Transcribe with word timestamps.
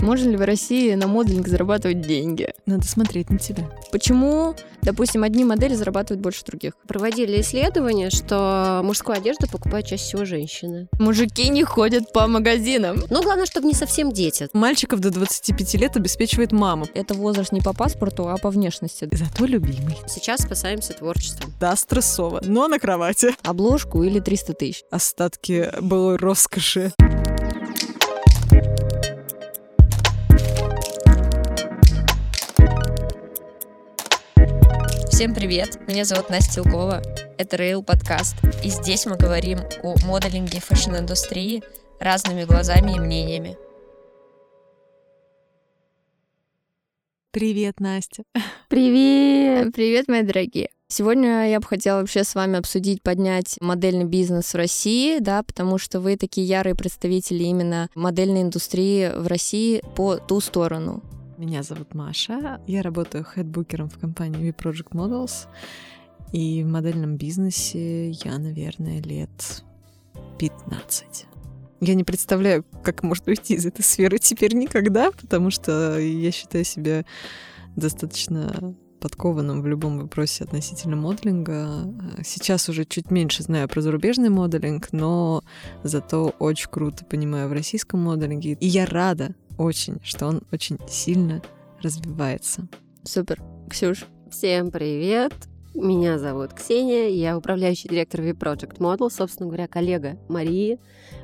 Можно 0.00 0.30
ли 0.30 0.36
в 0.36 0.42
России 0.42 0.94
на 0.94 1.08
моделинг 1.08 1.48
зарабатывать 1.48 2.00
деньги? 2.02 2.54
Надо 2.66 2.86
смотреть 2.86 3.30
на 3.30 3.38
тебя. 3.38 3.68
Почему, 3.90 4.54
допустим, 4.82 5.24
одни 5.24 5.44
модели 5.44 5.74
зарабатывают 5.74 6.22
больше 6.22 6.44
других? 6.44 6.74
Проводили 6.86 7.40
исследование, 7.40 8.10
что 8.10 8.80
мужскую 8.84 9.18
одежду 9.18 9.48
покупают 9.48 9.86
чаще 9.86 10.04
всего 10.04 10.24
женщины. 10.24 10.88
Мужики 11.00 11.48
не 11.48 11.64
ходят 11.64 12.12
по 12.12 12.28
магазинам. 12.28 13.02
Ну, 13.10 13.22
главное, 13.22 13.44
чтобы 13.44 13.66
не 13.66 13.74
совсем 13.74 14.12
дети. 14.12 14.48
Мальчиков 14.52 15.00
до 15.00 15.10
25 15.10 15.74
лет 15.74 15.96
обеспечивает 15.96 16.52
мама. 16.52 16.86
Это 16.94 17.14
возраст 17.14 17.50
не 17.50 17.60
по 17.60 17.72
паспорту, 17.72 18.28
а 18.28 18.36
по 18.36 18.50
внешности. 18.50 19.08
Зато 19.10 19.46
любимый. 19.46 19.98
Сейчас 20.06 20.42
спасаемся 20.42 20.92
творчеством. 20.92 21.52
Да, 21.58 21.74
стрессово, 21.74 22.40
но 22.44 22.68
на 22.68 22.78
кровати. 22.78 23.34
Обложку 23.42 24.04
или 24.04 24.20
300 24.20 24.52
тысяч. 24.54 24.84
Остатки 24.92 25.70
былой 25.80 26.16
роскоши. 26.16 26.92
Всем 35.18 35.34
привет, 35.34 35.80
меня 35.88 36.04
зовут 36.04 36.30
Настя 36.30 36.60
Илкова, 36.60 37.02
это 37.38 37.56
Real 37.56 37.82
подкаст, 37.82 38.36
и 38.62 38.68
здесь 38.68 39.04
мы 39.04 39.16
говорим 39.16 39.58
о 39.82 39.96
моделинге 40.06 40.60
fashion-индустрии 40.60 41.64
разными 41.98 42.44
глазами 42.44 42.92
и 42.92 43.00
мнениями. 43.00 43.56
Привет, 47.32 47.80
Настя. 47.80 48.22
Привет! 48.68 49.74
Привет, 49.74 50.06
мои 50.06 50.22
дорогие. 50.22 50.70
Сегодня 50.86 51.50
я 51.50 51.58
бы 51.58 51.66
хотела 51.66 51.98
вообще 51.98 52.22
с 52.22 52.36
вами 52.36 52.60
обсудить, 52.60 53.02
поднять 53.02 53.56
модельный 53.60 54.04
бизнес 54.04 54.54
в 54.54 54.56
России, 54.56 55.18
да, 55.18 55.42
потому 55.42 55.78
что 55.78 55.98
вы 55.98 56.16
такие 56.16 56.46
ярые 56.46 56.76
представители 56.76 57.42
именно 57.42 57.88
модельной 57.96 58.42
индустрии 58.42 59.10
в 59.12 59.26
России 59.26 59.82
по 59.96 60.18
ту 60.18 60.40
сторону. 60.40 61.02
Меня 61.38 61.62
зовут 61.62 61.94
Маша. 61.94 62.60
Я 62.66 62.82
работаю 62.82 63.22
хедбукером 63.22 63.88
в 63.88 63.96
компании 63.96 64.50
We 64.50 64.52
Project 64.52 64.90
Models. 64.90 65.46
И 66.32 66.64
в 66.64 66.66
модельном 66.66 67.16
бизнесе 67.16 68.10
я, 68.10 68.38
наверное, 68.38 69.00
лет 69.00 69.62
15. 70.40 71.26
Я 71.80 71.94
не 71.94 72.02
представляю, 72.02 72.64
как 72.82 73.04
можно 73.04 73.30
уйти 73.30 73.54
из 73.54 73.64
этой 73.66 73.82
сферы 73.82 74.18
теперь 74.18 74.52
никогда, 74.56 75.12
потому 75.12 75.50
что 75.50 76.00
я 76.00 76.32
считаю 76.32 76.64
себя 76.64 77.04
достаточно 77.76 78.74
подкованным 78.98 79.62
в 79.62 79.66
любом 79.68 80.00
вопросе 80.00 80.42
относительно 80.42 80.96
моделинга. 80.96 81.84
Сейчас 82.24 82.68
уже 82.68 82.84
чуть 82.84 83.12
меньше 83.12 83.44
знаю 83.44 83.68
про 83.68 83.80
зарубежный 83.80 84.28
моделинг, 84.28 84.88
но 84.90 85.44
зато 85.84 86.34
очень 86.40 86.68
круто 86.68 87.04
понимаю 87.04 87.48
в 87.48 87.52
российском 87.52 88.00
моделинге. 88.00 88.54
И 88.54 88.66
я 88.66 88.86
рада 88.86 89.36
очень, 89.58 90.00
что 90.02 90.26
он 90.26 90.42
очень 90.52 90.78
сильно 90.88 91.42
развивается. 91.82 92.68
Супер. 93.04 93.42
Ксюш. 93.68 94.06
Всем 94.30 94.70
привет! 94.70 95.32
Меня 95.74 96.18
зовут 96.18 96.54
Ксения, 96.54 97.08
я 97.08 97.36
управляющий 97.36 97.88
директор 97.88 98.22
V-Project 98.22 98.78
Model, 98.78 99.10
собственно 99.10 99.48
говоря, 99.48 99.68
коллега 99.68 100.18
Марии. 100.28 100.80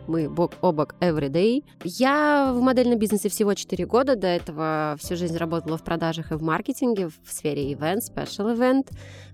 Мы 0.06 0.28
бок 0.28 0.52
о 0.60 0.70
бок 0.70 0.94
everyday. 1.00 1.64
Я 1.82 2.52
в 2.54 2.60
модельном 2.60 2.98
бизнесе 2.98 3.28
всего 3.28 3.54
4 3.54 3.86
года. 3.86 4.16
До 4.16 4.28
этого 4.28 4.96
всю 5.00 5.16
жизнь 5.16 5.36
работала 5.36 5.76
в 5.76 5.82
продажах 5.82 6.30
и 6.30 6.36
в 6.36 6.42
маркетинге, 6.42 7.08
в 7.08 7.32
сфере 7.32 7.72
event, 7.72 8.00
special 8.14 8.56
event. 8.56 8.92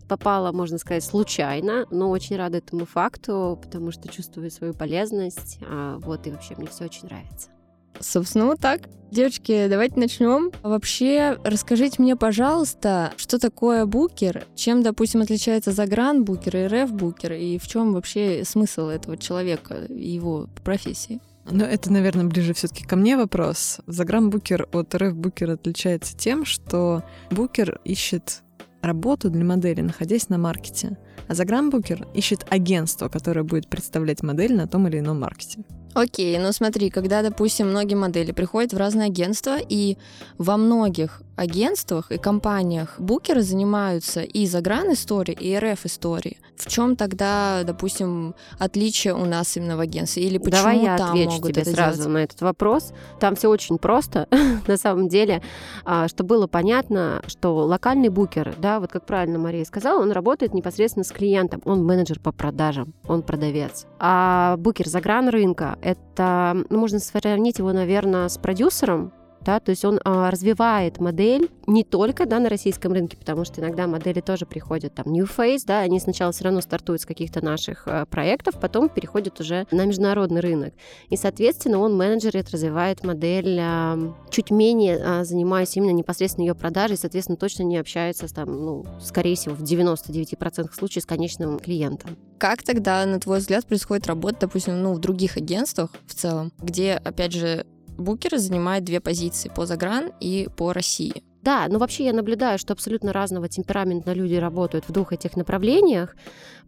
Попала, 0.08 0.52
можно 0.52 0.78
сказать, 0.78 1.04
случайно, 1.04 1.86
но 1.90 2.08
очень 2.08 2.36
рада 2.36 2.58
этому 2.58 2.86
факту, 2.86 3.58
потому 3.62 3.90
что 3.90 4.08
чувствую 4.08 4.50
свою 4.50 4.74
полезность. 4.74 5.58
А 5.68 5.98
вот 5.98 6.26
и 6.26 6.30
вообще 6.30 6.54
мне 6.56 6.68
все 6.68 6.84
очень 6.84 7.04
нравится. 7.04 7.50
Собственно, 7.98 8.46
вот 8.46 8.60
так. 8.60 8.82
Девочки, 9.10 9.66
давайте 9.68 9.98
начнем. 9.98 10.52
Вообще, 10.62 11.36
расскажите 11.42 12.00
мне, 12.00 12.14
пожалуйста, 12.14 13.12
что 13.16 13.40
такое 13.40 13.84
букер, 13.84 14.44
чем, 14.54 14.84
допустим, 14.84 15.22
отличается 15.22 15.72
загран-букер 15.72 16.56
и 16.56 16.66
РФ-букер, 16.66 17.32
и 17.32 17.58
в 17.58 17.66
чем 17.66 17.92
вообще 17.92 18.44
смысл 18.44 18.86
этого 18.86 19.16
человека 19.16 19.74
и 19.88 20.10
его 20.10 20.48
профессии? 20.62 21.20
Ну, 21.50 21.64
это, 21.64 21.92
наверное, 21.92 22.26
ближе 22.26 22.54
все-таки 22.54 22.84
ко 22.84 22.94
мне 22.94 23.16
вопрос. 23.16 23.80
Загран-букер 23.88 24.68
от 24.72 24.94
РФ-букера 24.94 25.54
отличается 25.54 26.16
тем, 26.16 26.44
что 26.44 27.02
букер 27.32 27.80
ищет 27.84 28.42
работу 28.80 29.28
для 29.28 29.44
модели, 29.44 29.80
находясь 29.80 30.28
на 30.28 30.38
маркете. 30.38 30.96
А 31.26 31.34
загран-букер 31.34 32.06
ищет 32.14 32.46
агентство, 32.48 33.08
которое 33.08 33.42
будет 33.42 33.68
представлять 33.68 34.22
модель 34.22 34.54
на 34.54 34.68
том 34.68 34.86
или 34.86 35.00
ином 35.00 35.20
маркете. 35.20 35.64
Окей, 35.94 36.38
ну 36.38 36.52
смотри, 36.52 36.88
когда, 36.88 37.22
допустим, 37.22 37.68
многие 37.70 37.96
модели 37.96 38.30
приходят 38.32 38.72
в 38.72 38.76
разные 38.76 39.06
агентства, 39.06 39.58
и 39.58 39.96
во 40.38 40.56
многих 40.56 41.22
агентствах 41.40 42.12
и 42.12 42.18
компаниях 42.18 42.96
букеры 42.98 43.42
занимаются 43.42 44.22
и 44.22 44.46
загран-историей, 44.46 45.36
и 45.40 45.58
РФ-историей. 45.58 46.38
В 46.56 46.68
чем 46.68 46.96
тогда, 46.96 47.62
допустим, 47.64 48.34
отличие 48.58 49.14
у 49.14 49.24
нас 49.24 49.56
именно 49.56 49.76
в 49.76 49.80
агентстве? 49.80 50.24
Или 50.24 50.38
почему 50.38 50.62
Давай 50.62 50.82
я 50.82 50.98
там 50.98 51.10
отвечу 51.10 51.30
могут 51.32 51.52
тебе 51.52 51.62
это 51.62 51.70
сразу 51.70 51.96
делать? 52.02 52.12
на 52.12 52.18
этот 52.18 52.40
вопрос. 52.42 52.92
Там 53.18 53.36
все 53.36 53.48
очень 53.48 53.78
просто, 53.78 54.28
на 54.66 54.76
самом 54.76 55.08
деле, 55.08 55.42
А, 55.84 56.08
чтобы 56.08 56.28
было 56.28 56.46
понятно, 56.46 57.22
что 57.26 57.56
локальный 57.56 58.10
букер, 58.10 58.54
да, 58.58 58.78
вот 58.78 58.92
как 58.92 59.06
правильно 59.06 59.38
Мария 59.38 59.64
сказала, 59.64 60.02
он 60.02 60.12
работает 60.12 60.54
непосредственно 60.54 61.04
с 61.04 61.10
клиентом, 61.10 61.62
он 61.64 61.84
менеджер 61.84 62.20
по 62.20 62.32
продажам, 62.32 62.94
он 63.08 63.22
продавец. 63.22 63.86
А 63.98 64.56
букер 64.58 64.86
загран 64.88 65.28
рынка 65.28 65.78
это, 65.82 66.64
ну, 66.68 66.78
можно 66.78 66.98
сравнить 66.98 67.58
его, 67.58 67.72
наверное, 67.72 68.28
с 68.28 68.38
продюсером, 68.38 69.12
да, 69.44 69.60
то 69.60 69.70
есть 69.70 69.84
он 69.84 70.00
а, 70.04 70.30
развивает 70.30 71.00
модель 71.00 71.50
не 71.66 71.84
только, 71.84 72.26
да, 72.26 72.38
на 72.40 72.48
российском 72.48 72.92
рынке, 72.92 73.16
потому 73.16 73.44
что 73.44 73.60
иногда 73.60 73.86
модели 73.86 74.20
тоже 74.20 74.44
приходят 74.46 74.94
там 74.94 75.06
New 75.12 75.24
Face, 75.24 75.62
да, 75.66 75.80
они 75.80 75.98
сначала 76.00 76.32
все 76.32 76.44
равно 76.44 76.60
стартуют 76.60 77.02
с 77.02 77.06
каких-то 77.06 77.44
наших 77.44 77.84
а, 77.86 78.06
проектов, 78.06 78.60
потом 78.60 78.88
переходят 78.88 79.40
уже 79.40 79.66
на 79.70 79.84
международный 79.86 80.40
рынок. 80.40 80.74
И, 81.08 81.16
соответственно, 81.16 81.78
он 81.78 81.96
менеджерит, 81.96 82.50
развивает 82.50 83.04
модель, 83.04 83.58
а, 83.60 83.98
чуть 84.30 84.50
менее 84.50 84.98
а, 85.02 85.24
занимаясь 85.24 85.76
именно 85.76 85.92
непосредственно 85.92 86.44
ее 86.44 86.54
продажей, 86.54 86.96
соответственно, 86.96 87.36
точно 87.36 87.62
не 87.62 87.78
общается 87.78 88.28
с, 88.28 88.32
там, 88.32 88.50
ну, 88.50 88.84
скорее 89.00 89.36
всего, 89.36 89.54
в 89.54 89.62
99% 89.62 90.74
случаев 90.74 91.04
с 91.04 91.06
конечным 91.06 91.58
клиентом. 91.58 92.16
Как 92.38 92.62
тогда, 92.62 93.04
на 93.06 93.20
твой 93.20 93.38
взгляд, 93.38 93.66
происходит 93.66 94.06
работа, 94.06 94.40
допустим, 94.40 94.82
ну, 94.82 94.94
в 94.94 94.98
других 94.98 95.36
агентствах 95.36 95.90
в 96.06 96.14
целом, 96.14 96.52
где, 96.58 96.94
опять 96.94 97.32
же, 97.32 97.66
букеры 98.00 98.38
занимают 98.38 98.84
две 98.84 99.00
позиции 99.00 99.48
по 99.48 99.66
загран 99.66 100.12
и 100.20 100.48
по 100.56 100.72
России? 100.72 101.22
Да, 101.42 101.66
но 101.68 101.78
вообще 101.78 102.04
я 102.04 102.12
наблюдаю, 102.12 102.58
что 102.58 102.72
абсолютно 102.72 103.12
разного 103.12 103.48
темперамента 103.48 104.12
люди 104.12 104.34
работают 104.34 104.88
в 104.88 104.92
двух 104.92 105.12
этих 105.12 105.36
направлениях, 105.36 106.14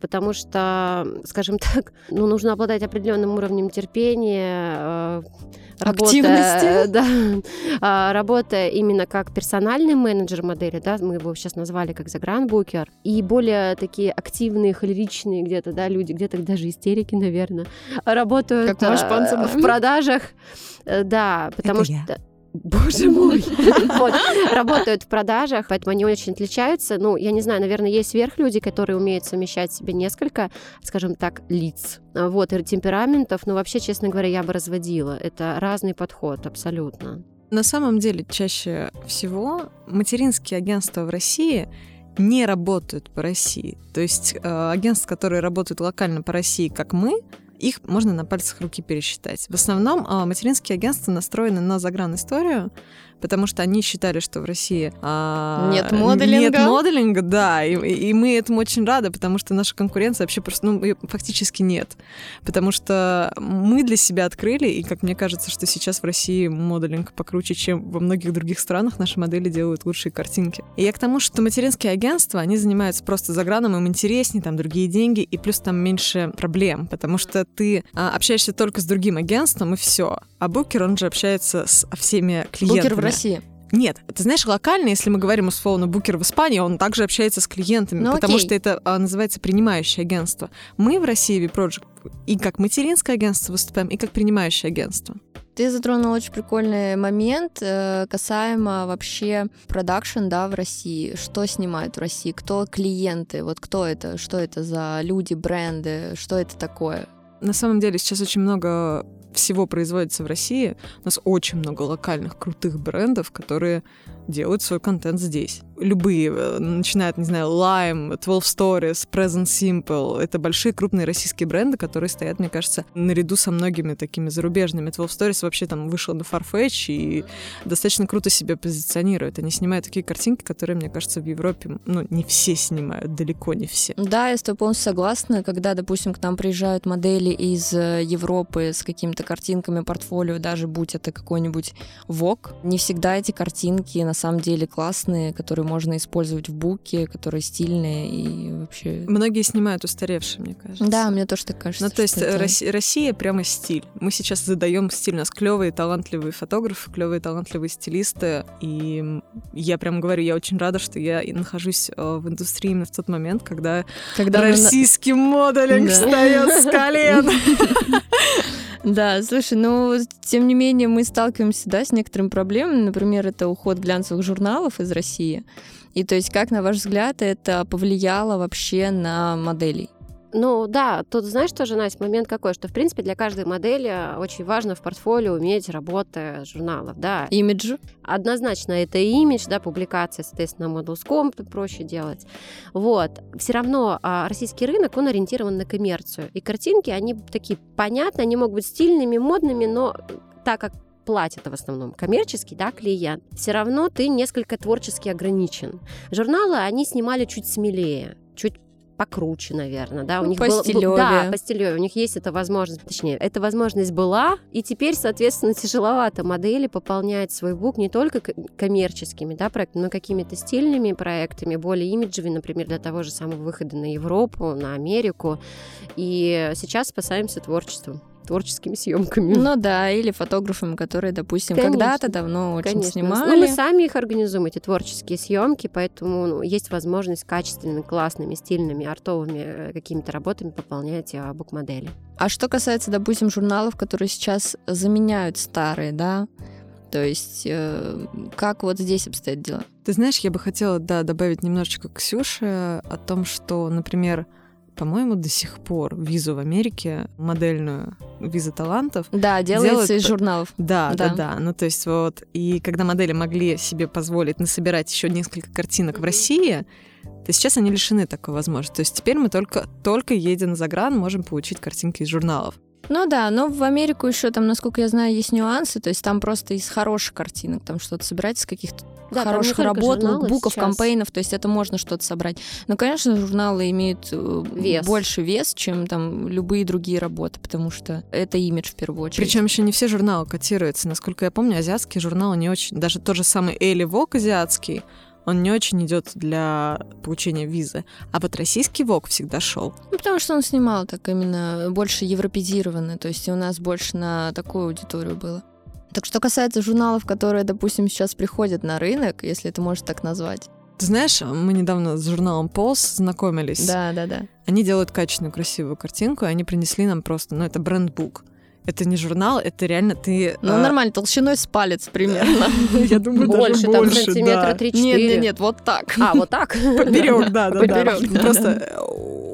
потому 0.01 0.33
что, 0.33 1.07
скажем 1.25 1.59
так, 1.75 1.93
ну, 2.11 2.27
нужно 2.27 2.53
обладать 2.53 2.83
определенным 2.83 3.35
уровнем 3.35 3.71
терпения, 3.71 4.77
э, 4.79 5.23
Активности. 5.81 6.65
работая, 6.65 6.87
да, 6.87 7.07
а, 7.81 8.13
работая 8.13 8.69
именно 8.69 9.07
как 9.07 9.35
персональный 9.35 9.95
менеджер 9.95 10.43
модели, 10.43 10.81
да, 10.81 10.97
мы 11.01 11.15
его 11.15 11.35
сейчас 11.35 11.57
назвали 11.57 11.93
как 11.93 12.09
загранбукер, 12.09 12.89
и 13.05 13.21
более 13.21 13.75
такие 13.77 14.13
активные, 14.13 14.75
холеричные 14.75 15.43
где-то, 15.43 15.73
да, 15.73 15.89
люди, 15.89 16.13
где-то 16.13 16.39
даже 16.39 16.69
истерики, 16.69 17.15
наверное, 17.15 17.67
работают 18.05 18.79
Как 18.79 18.83
э, 18.83 19.47
в 19.49 19.61
продажах, 19.61 20.23
Э, 20.85 21.05
да, 21.05 21.51
потому 21.57 21.83
Это 21.83 21.93
я. 21.93 22.05
Боже 22.53 23.11
мой! 23.11 23.45
Вот, 23.99 24.15
работают 24.53 25.05
в 25.05 25.07
продажах, 25.07 25.67
поэтому 25.69 25.93
они 25.93 26.05
очень 26.05 26.33
отличаются. 26.33 26.99
Ну, 26.99 27.17
я 27.17 27.31
не 27.31 27.41
знаю, 27.41 27.61
наверное, 27.61 27.91
есть 27.91 28.11
сверхлюди, 28.11 28.61
которые 28.61 28.97
умеют 28.97 29.25
совмещать 29.25 29.73
себе 29.73 29.93
несколько, 29.93 30.51
скажем 30.83 31.15
так, 31.15 31.43
лиц, 31.49 32.01
вот, 32.15 32.53
и 32.53 32.63
темпераментов. 32.63 33.47
Но 33.47 33.55
вообще, 33.55 33.81
честно 33.81 34.09
говоря, 34.09 34.29
я 34.29 34.43
бы 34.43 34.53
разводила. 34.53 35.17
Это 35.19 35.57
разный 35.61 35.95
подход, 35.95 36.47
абсолютно. 36.47 37.23
На 37.51 37.63
самом 37.63 37.99
деле, 37.99 38.25
чаще 38.29 38.91
всего 39.07 39.63
материнские 39.87 40.59
агентства 40.59 41.05
в 41.05 41.11
России 41.11 41.69
не 42.19 42.47
работают 42.47 43.11
по 43.11 43.23
России. 43.23 43.79
То 43.93 44.01
есть 44.01 44.35
э, 44.35 44.71
агентства, 44.71 45.09
которые 45.09 45.41
работают 45.41 45.81
локально 45.81 46.23
по 46.23 46.33
России, 46.33 46.69
как 46.69 46.93
мы, 46.93 47.21
их 47.63 47.81
можно 47.85 48.13
на 48.13 48.25
пальцах 48.25 48.61
руки 48.61 48.83
пересчитать. 48.83 49.47
В 49.49 49.55
основном 49.55 50.05
э, 50.05 50.25
материнские 50.27 50.75
агентства 50.75 51.13
настроены 51.13 51.61
на 51.61 51.79
загран-историю, 51.79 52.73
потому 53.23 53.47
что 53.47 53.63
они 53.63 53.81
считали, 53.81 54.21
что 54.21 54.41
в 54.41 54.45
России 54.45 54.93
а, 55.01 55.71
Нет 55.73 55.93
моделинга. 55.93 56.59
Нет 56.59 56.69
моделинга, 56.69 57.23
да, 57.23 57.65
и, 57.65 57.75
и 57.75 58.13
мы 58.13 58.37
этому 58.37 58.59
очень 58.59 58.85
рады, 58.85 59.11
потому 59.11 59.39
что 59.39 59.55
наша 59.55 59.75
конкуренция 59.75 60.25
вообще 60.25 60.43
просто, 60.43 60.67
ну, 60.67 60.97
фактически 61.09 61.63
нет. 61.63 61.97
Потому 62.45 62.73
что 62.73 63.33
мы 63.39 63.85
для 63.85 63.97
себя 63.97 64.27
открыли, 64.27 64.69
и, 64.69 64.83
как 64.83 65.03
мне 65.03 65.15
кажется, 65.15 65.51
что 65.51 65.65
сейчас 65.67 66.01
в 66.01 66.05
России 66.05 66.49
моделинг 66.49 67.13
покруче, 67.13 67.55
чем 67.55 67.91
во 67.91 68.01
многих 68.01 68.33
других 68.33 68.59
странах, 68.59 68.99
наши 68.99 69.19
модели 69.19 69.49
делают 69.49 69.87
лучшие 69.87 70.13
картинки. 70.13 70.65
И 70.77 70.83
я 70.83 70.93
к 70.93 70.99
тому, 70.99 71.21
что 71.21 71.41
материнские 71.41 71.93
агентства, 71.93 72.41
они 72.41 72.57
занимаются 72.57 73.05
просто 73.05 73.33
заграном, 73.33 73.77
им 73.77 73.87
интереснее, 73.87 74.43
там 74.43 74.57
другие 74.57 74.89
деньги, 74.89 75.21
и 75.21 75.39
плюс 75.39 75.61
там 75.61 75.77
меньше 75.77 76.33
проблем, 76.37 76.89
потому 76.89 77.19
что 77.19 77.45
ты 77.45 77.85
а, 77.95 78.11
общаешься 78.17 78.53
только 78.53 78.81
с 78.81 78.85
другим 78.85 79.17
агентством, 79.17 79.75
и 79.75 79.77
все. 79.77 80.19
А 80.39 80.49
букер, 80.49 80.83
он 80.83 80.97
же 80.97 81.07
общается 81.07 81.67
с 81.69 81.87
всеми 81.97 82.47
клиентами. 82.51 82.81
Букер 82.81 82.95
в 82.97 82.99
России. 83.13 83.43
Нет, 83.73 84.01
ты 84.15 84.23
знаешь, 84.23 84.45
локально, 84.45 84.89
если 84.89 85.09
мы 85.09 85.19
говорим 85.19 85.49
условно 85.49 85.87
букер 85.87 86.19
в 86.19 86.23
Испании, 86.23 86.59
он 86.59 86.77
также 86.77 87.05
общается 87.05 87.41
с 87.41 87.49
клиентами, 87.49 88.01
Ну, 88.01 88.13
потому 88.13 88.35
окей. 88.35 88.47
что 88.47 88.55
это 88.55 88.83
а, 88.85 88.99
называется 88.99 89.41
принимающее 89.41 90.03
агентство. 90.03 90.51
Мы 90.77 91.01
в 91.01 91.05
России 91.05 91.41
V-Project 91.47 91.85
и 92.27 92.37
как 92.39 92.59
материнское 92.59 93.17
агентство 93.17 93.53
выступаем, 93.53 93.89
и 93.89 93.97
как 93.97 94.11
принимающее 94.11 94.69
агентство. 94.69 95.17
Ты 95.55 95.71
затронул 95.71 96.13
очень 96.13 96.33
прикольный 96.33 96.97
момент 96.97 97.59
э, 97.63 98.07
касаемо 98.09 98.87
вообще 98.87 99.47
продакшн, 99.69 100.29
да, 100.29 100.49
в 100.49 100.55
России. 100.55 101.15
Что 101.15 101.47
снимают 101.47 101.97
в 101.97 102.01
России? 102.01 102.33
Кто 102.33 102.67
клиенты? 102.67 103.43
Вот 103.45 103.61
кто 103.61 103.87
это? 103.87 104.19
Что 104.19 104.39
это 104.39 104.63
за 104.63 105.01
люди, 105.03 105.35
бренды? 105.35 106.15
Что 106.15 106.37
это 106.39 106.57
такое? 106.57 107.07
На 107.43 107.53
самом 107.53 107.81
деле 107.81 107.99
сейчас 107.99 108.21
очень 108.21 108.41
много 108.41 109.05
всего 109.37 109.67
производится 109.67 110.25
в 110.25 110.27
России. 110.27 110.77
У 111.03 111.05
нас 111.07 111.21
очень 111.25 111.59
много 111.59 111.83
локальных 111.83 112.39
крутых 112.39 112.79
брендов, 112.79 113.31
которые 113.31 113.83
делают 114.29 114.63
свой 114.63 114.81
контент 114.81 115.21
здесь. 115.21 115.63
Любые, 115.83 116.33
э, 116.35 116.59
начиная 116.59 117.11
от, 117.11 117.19
не 117.19 117.25
знаю, 117.25 117.49
Lime, 117.49 118.19
12 118.21 118.59
Stories, 118.59 119.09
Present 119.11 119.45
Simple. 119.45 120.21
Это 120.21 120.39
большие 120.39 120.73
крупные 120.73 121.07
российские 121.07 121.47
бренды, 121.47 121.77
которые 121.77 122.09
стоят, 122.09 122.39
мне 122.39 122.49
кажется, 122.49 122.85
наряду 122.95 123.37
со 123.37 123.51
многими 123.51 123.95
такими 123.95 124.29
зарубежными. 124.29 124.91
12 124.91 125.21
Stories 125.21 125.43
вообще 125.43 125.67
там 125.67 125.89
вышел 125.89 126.15
на 126.15 126.23
Farfetch 126.23 126.87
и 126.89 127.25
достаточно 127.65 128.07
круто 128.07 128.31
себя 128.31 128.57
позиционирует. 128.57 129.39
Они 129.39 129.51
снимают 129.51 129.85
такие 129.85 130.03
картинки, 130.03 130.43
которые, 130.43 130.77
мне 130.77 130.89
кажется, 130.89 131.21
в 131.21 131.27
Европе, 131.27 131.79
ну, 131.87 132.07
не 132.11 132.25
все 132.25 132.57
снимают, 132.57 133.15
далеко 133.15 133.55
не 133.55 133.67
все. 133.67 133.95
Да, 133.97 134.29
я 134.29 134.37
с 134.37 134.43
тобой 134.43 134.59
полностью 134.59 134.85
согласна. 134.85 135.43
Когда, 135.43 135.75
допустим, 135.75 136.15
к 136.15 136.23
нам 136.23 136.37
приезжают 136.37 136.87
модели 136.87 137.31
из 137.31 137.73
э, 137.73 138.03
Европы 138.05 138.73
с 138.73 138.83
какими-то 138.83 139.23
картинками 139.23 139.81
портфолио, 139.81 140.39
даже 140.39 140.67
будь 140.67 140.95
это 140.95 141.11
какой-нибудь 141.13 141.75
ВОК, 142.09 142.55
не 142.63 142.79
всегда 142.79 143.17
эти 143.17 143.33
картинки 143.33 143.99
на 143.99 144.15
самом 144.15 144.41
деле 144.41 144.67
классные, 144.67 145.33
которые 145.33 145.67
можно 145.73 145.97
использовать 145.97 146.49
в 146.49 146.55
буке, 146.55 147.07
которые 147.07 147.41
стильные 147.41 148.09
и 148.11 148.53
вообще... 148.53 149.05
Многие 149.09 149.43
снимают 149.43 149.85
устаревшие, 149.85 150.43
мне 150.43 150.55
кажется. 150.55 150.85
Да, 150.87 151.11
мне 151.11 151.27
тоже 151.27 151.45
так 151.47 151.59
кажется. 151.59 151.85
Ну, 151.85 151.91
то 151.91 152.03
есть 152.03 152.19
это- 152.19 152.39
Россия, 152.39 152.71
Россия 152.71 153.13
прямо 153.15 153.43
стиль. 153.45 153.85
Мы 154.01 154.11
сейчас 154.11 154.45
задаем 154.45 154.91
стиль. 154.91 155.15
У 155.15 155.19
нас 155.19 155.31
клевые, 155.31 155.73
талантливые 155.73 156.33
фотографы, 156.33 156.91
клевые, 156.91 157.21
талантливые 157.21 157.71
стилисты. 157.71 158.45
И 158.61 159.21
я 159.53 159.79
прям 159.79 160.01
говорю, 160.01 160.23
я 160.23 160.35
очень 160.35 160.59
рада, 160.59 160.79
что 160.79 160.99
я 160.99 161.23
нахожусь 161.33 161.91
э, 161.97 162.17
в 162.23 162.29
индустрии 162.29 162.71
именно 162.73 162.85
в 162.85 162.91
тот 162.91 163.09
момент, 163.09 163.43
когда, 163.43 163.85
Когда 164.17 164.41
мы 164.41 164.45
на- 164.47 164.51
российский 164.53 165.13
моделинг 165.15 165.89
Да. 165.89 165.95
встает 165.95 166.49
с 166.63 166.65
колен. 166.71 167.31
Да, 168.85 169.23
слушай, 169.23 169.57
ну, 169.57 169.97
тем 170.23 170.49
не 170.49 170.55
менее, 170.55 170.89
мы 170.89 171.05
сталкиваемся, 171.05 171.69
да, 171.69 171.85
с 171.85 171.93
некоторыми 171.93 172.29
проблемами. 172.29 172.83
Например, 172.83 173.27
это 173.27 173.47
уход 173.47 173.79
глянцевых 173.79 174.25
журналов 174.25 174.81
из 174.81 174.91
России. 174.91 175.45
И 175.95 176.05
то 176.05 176.17
есть, 176.17 176.31
как, 176.31 176.51
на 176.51 176.63
ваш 176.63 176.77
взгляд, 176.77 177.23
это 177.23 177.65
повлияло 177.65 178.39
вообще 178.39 178.91
на 178.91 179.37
моделей? 179.37 179.89
Ну 180.33 180.67
да, 180.67 181.05
тут 181.11 181.25
знаешь 181.25 181.53
тоже, 181.53 181.77
Настя, 181.77 182.03
момент 182.03 182.29
какой, 182.29 182.55
что 182.55 182.69
в 182.69 182.73
принципе 182.73 183.03
для 183.03 183.15
каждой 183.15 183.45
модели 183.45 184.17
очень 184.19 184.45
важно 184.45 184.75
в 184.75 184.83
портфолио 184.83 185.35
уметь 185.35 185.69
работы 185.69 186.45
журналов, 186.45 186.99
да. 186.99 187.27
Имидж? 187.31 187.77
Однозначно 188.03 188.73
это 188.73 188.99
имидж, 188.99 189.45
да, 189.49 189.61
публикация, 189.61 190.23
соответственно, 190.23 190.67
Models.com 190.67 191.33
проще 191.33 191.85
делать. 191.85 192.27
Вот. 192.73 193.23
Все 193.39 193.53
равно 193.53 193.99
а, 194.03 194.29
российский 194.29 194.67
рынок, 194.67 194.97
он 194.97 195.09
ориентирован 195.09 195.57
на 195.57 195.65
коммерцию. 195.65 196.31
И 196.33 196.41
картинки, 196.41 196.91
они 196.91 197.15
такие 197.15 197.59
понятные, 197.77 198.23
они 198.23 198.37
могут 198.37 198.55
быть 198.55 198.67
стильными, 198.67 199.19
модными, 199.19 199.67
но 199.67 199.95
так 200.45 200.61
как 200.61 200.73
платят 201.05 201.47
в 201.47 201.53
основном 201.53 201.93
коммерческий, 201.93 202.55
да, 202.55 202.71
клиент, 202.71 203.23
все 203.33 203.53
равно 203.53 203.89
ты 203.89 204.09
несколько 204.09 204.57
творчески 204.57 205.09
ограничен. 205.09 205.81
Журналы, 206.11 206.59
они 206.59 206.85
снимали 206.85 207.25
чуть 207.25 207.47
смелее, 207.47 208.17
чуть 208.35 208.55
покруче, 208.97 209.55
наверное, 209.55 210.05
да, 210.05 210.21
у 210.21 210.25
Ну, 210.25 210.31
них 210.31 210.39
был- 210.39 210.49
был- 210.49 210.97
да, 210.97 211.31
постилёвее, 211.31 211.75
у 211.75 211.79
них 211.79 211.97
есть 211.97 212.17
эта 212.17 212.33
возможность, 212.33 212.83
точнее, 212.83 213.17
эта 213.17 213.41
возможность 213.41 213.93
была, 213.93 214.37
и 214.53 214.63
теперь, 214.63 214.95
соответственно, 214.95 215.55
тяжеловато 215.55 216.25
модели 216.25 216.67
пополнять 216.67 217.33
свой 217.33 217.55
бук 217.55 217.79
не 217.79 217.89
только 217.89 218.21
коммерческими, 218.57 219.35
да, 219.35 219.51
проектами, 219.51 219.83
но 219.85 219.91
какими-то 219.91 220.37
стильными 220.37 220.93
проектами, 220.93 221.57
более 221.57 221.89
имиджевыми, 221.91 222.35
например, 222.35 222.67
для 222.69 222.79
того 222.79 223.03
же 223.03 223.11
самого 223.11 223.37
выхода 223.43 223.77
на 223.77 223.93
Европу, 223.93 224.55
на 224.55 224.75
Америку, 224.75 225.39
и 225.97 226.53
сейчас 226.55 226.89
спасаемся 226.89 227.41
творчеством 227.41 228.01
творческими 228.27 228.75
съемками. 228.75 229.35
Ну 229.35 229.57
да, 229.57 229.91
или 229.91 230.11
фотографами, 230.11 230.77
которые, 230.77 231.13
допустим, 231.13 231.57
когда-то 231.57 232.09
давно 232.09 232.55
очень 232.55 232.73
Конечно. 232.73 232.91
снимали. 232.91 233.31
Ну, 233.31 233.37
мы 233.37 233.49
сами 233.49 233.85
их 233.85 233.97
организуем, 233.97 234.47
эти 234.47 234.59
творческие 234.59 235.19
съемки, 235.19 235.69
поэтому 235.73 236.27
ну, 236.27 236.43
есть 236.43 236.71
возможность 236.71 237.25
качественными, 237.25 237.83
классными, 237.83 238.35
стильными, 238.35 238.87
артовыми 238.87 239.43
э, 239.45 239.73
какими-то 239.73 240.13
работами 240.13 240.51
пополнять 240.51 241.15
а, 241.15 241.33
бук-модели. 241.35 241.91
А 242.19 242.29
что 242.29 242.49
касается, 242.49 242.91
допустим, 242.91 243.31
журналов, 243.31 243.77
которые 243.77 244.09
сейчас 244.09 244.57
заменяют 244.67 245.39
старые, 245.39 245.93
да? 245.93 246.29
То 246.91 247.03
есть, 247.03 247.47
э, 247.47 248.07
как 248.37 248.63
вот 248.63 248.79
здесь 248.79 249.07
обстоят 249.07 249.41
дела? 249.41 249.65
Ты 249.85 249.95
знаешь, 249.95 250.19
я 250.19 250.31
бы 250.31 250.39
хотела, 250.39 250.79
да, 250.79 251.03
добавить 251.03 251.43
немножечко 251.43 251.89
к 251.89 251.95
Ксюше 251.95 252.81
о 252.85 252.97
том, 252.99 253.25
что, 253.25 253.69
например, 253.71 254.27
по-моему, 254.77 255.15
до 255.15 255.29
сих 255.29 255.59
пор 255.61 255.95
визу 255.97 256.35
в 256.35 256.39
Америке, 256.39 257.09
модельную 257.19 257.97
визу 258.21 258.53
талантов, 258.53 259.07
Да, 259.13 259.43
делается 259.43 259.87
Делают 259.87 259.91
из 259.91 260.07
журналов. 260.07 260.55
Да, 260.59 260.95
да, 260.95 261.09
Да. 261.09 261.15
да, 261.15 261.37
Ну, 261.41 261.53
то 261.53 261.65
есть 261.65 261.87
вот, 261.87 262.23
и 262.33 262.61
когда 262.61 262.85
модели 262.85 263.13
могли 263.13 263.57
себе 263.57 263.89
позволить 263.89 264.39
насобирать 264.41 264.93
еще 264.93 265.09
несколько 265.09 265.51
картинок 265.53 265.97
в 265.97 265.99
Мгм. 265.99 266.07
России, 266.07 266.67
то 267.27 267.33
сейчас 267.33 267.57
они 267.57 267.71
лишены 267.71 268.07
такой 268.07 268.35
возможности. 268.35 268.77
То 268.77 268.81
есть 268.83 268.97
теперь 268.97 269.17
мы 269.19 269.29
только, 269.29 269.67
только 269.83 270.15
едя 270.15 270.47
на 270.47 270.57
загран, 270.57 270.97
можем 270.97 271.23
получить 271.23 271.59
картинки 271.61 272.03
из 272.03 272.09
журналов. 272.09 272.55
Ну 272.89 273.07
да, 273.07 273.31
но 273.31 273.49
в 273.49 273.63
Америку 273.63 274.07
еще 274.09 274.31
там, 274.31 274.47
насколько 274.47 274.81
я 274.81 274.89
знаю, 274.89 275.15
есть 275.15 275.33
нюансы. 275.33 275.79
То 275.81 275.89
есть 275.89 276.03
там 276.03 276.21
просто 276.21 276.55
из 276.55 276.69
хороших 276.69 277.15
картинок, 277.15 277.65
там 277.65 277.79
что-то 277.79 278.05
собирать 278.05 278.39
из 278.39 278.47
каких-то 278.47 278.85
Да, 279.13 279.25
хороших 279.25 279.59
работ, 279.59 280.03
лукбуков, 280.03 280.53
сейчас. 280.53 280.65
кампейнов, 280.65 281.11
то 281.11 281.19
есть 281.19 281.33
это 281.33 281.49
можно 281.49 281.79
что-то 281.79 282.05
собрать. 282.05 282.39
Но, 282.67 282.77
конечно, 282.77 283.17
журналы 283.17 283.71
имеют 283.71 284.09
э, 284.13 284.45
Вес. 284.55 284.87
больше 284.87 285.23
вес, 285.23 285.55
чем 285.55 285.87
там 285.87 286.29
любые 286.29 286.65
другие 286.65 286.99
работы, 286.99 287.41
потому 287.41 287.71
что 287.71 288.05
это 288.11 288.39
имидж 288.39 288.71
в 288.71 288.75
первую 288.75 289.05
очередь. 289.05 289.27
Причем 289.27 289.45
еще 289.45 289.63
не 289.63 289.73
все 289.73 289.89
журналы 289.89 290.27
котируются. 290.27 290.89
Насколько 290.89 291.27
я 291.27 291.31
помню, 291.31 291.59
азиатские 291.59 292.01
журналы 292.01 292.37
не 292.37 292.49
очень... 292.49 292.77
Даже 292.79 292.99
тот 292.99 293.17
же 293.17 293.25
самый 293.25 293.57
Эли 293.59 293.85
Вок 293.85 294.15
азиатский, 294.15 294.83
он 295.25 295.43
не 295.43 295.51
очень 295.51 295.85
идет 295.85 296.11
для 296.15 296.81
получения 297.03 297.47
визы. 297.47 297.85
А 298.13 298.21
вот 298.21 298.37
российский 298.37 298.85
ВОК 298.85 299.07
всегда 299.07 299.41
шел. 299.41 299.75
Ну, 299.91 299.99
потому 299.99 300.19
что 300.19 300.35
он 300.35 300.43
снимал 300.43 300.87
так 300.87 301.09
именно 301.09 301.69
больше 301.71 302.05
европезированно, 302.05 302.99
то 302.99 303.09
есть 303.09 303.29
у 303.29 303.35
нас 303.35 303.61
больше 303.61 303.97
на 303.97 304.33
такую 304.33 304.67
аудиторию 304.67 305.17
было. 305.17 305.43
Так 305.93 306.07
что 306.07 306.21
касается 306.21 306.63
журналов, 306.63 307.05
которые, 307.05 307.45
допустим, 307.45 307.89
сейчас 307.89 308.15
приходят 308.15 308.63
на 308.63 308.79
рынок, 308.79 309.23
если 309.23 309.51
это 309.51 309.61
можно 309.61 309.87
так 309.87 310.03
назвать. 310.03 310.49
Ты 310.79 310.87
знаешь, 310.87 311.21
мы 311.21 311.53
недавно 311.53 311.97
с 311.97 312.07
журналом 312.07 312.51
Pulse 312.53 312.97
знакомились. 312.97 313.67
Да, 313.67 313.93
да, 313.93 314.07
да. 314.07 314.23
Они 314.47 314.65
делают 314.65 314.91
качественную, 314.91 315.33
красивую 315.33 315.77
картинку, 315.77 316.25
и 316.25 316.29
они 316.29 316.45
принесли 316.45 316.87
нам 316.87 317.03
просто, 317.03 317.35
ну, 317.35 317.45
это 317.45 317.61
брендбук. 317.61 318.25
Это 318.67 318.89
не 318.89 318.97
журнал, 318.97 319.39
это 319.39 319.67
реально 319.67 319.95
ты... 319.95 320.37
Ну, 320.43 320.55
а, 320.55 320.91
толщиной 320.91 320.91
толщиной 320.91 321.37
с 321.37 321.47
палец 321.47 321.89
примерно. 321.89 322.47
Я 322.85 322.99
думаю, 322.99 323.29
даже 323.29 323.67
Больше, 323.67 323.73
там 323.73 323.91
сантиметра 323.91 324.57
да. 324.59 324.65
3-4. 324.65 324.81
Нет, 324.81 324.99
нет, 324.99 325.21
нет, 325.21 325.41
вот 325.41 325.65
так. 325.65 325.95
А, 326.01 326.15
вот 326.15 326.31
так? 326.31 326.51
Поперек, 326.77 327.31
да, 327.31 327.51
да, 327.51 327.67
да. 327.67 328.21
Просто 328.21 328.49
э, 328.49 328.81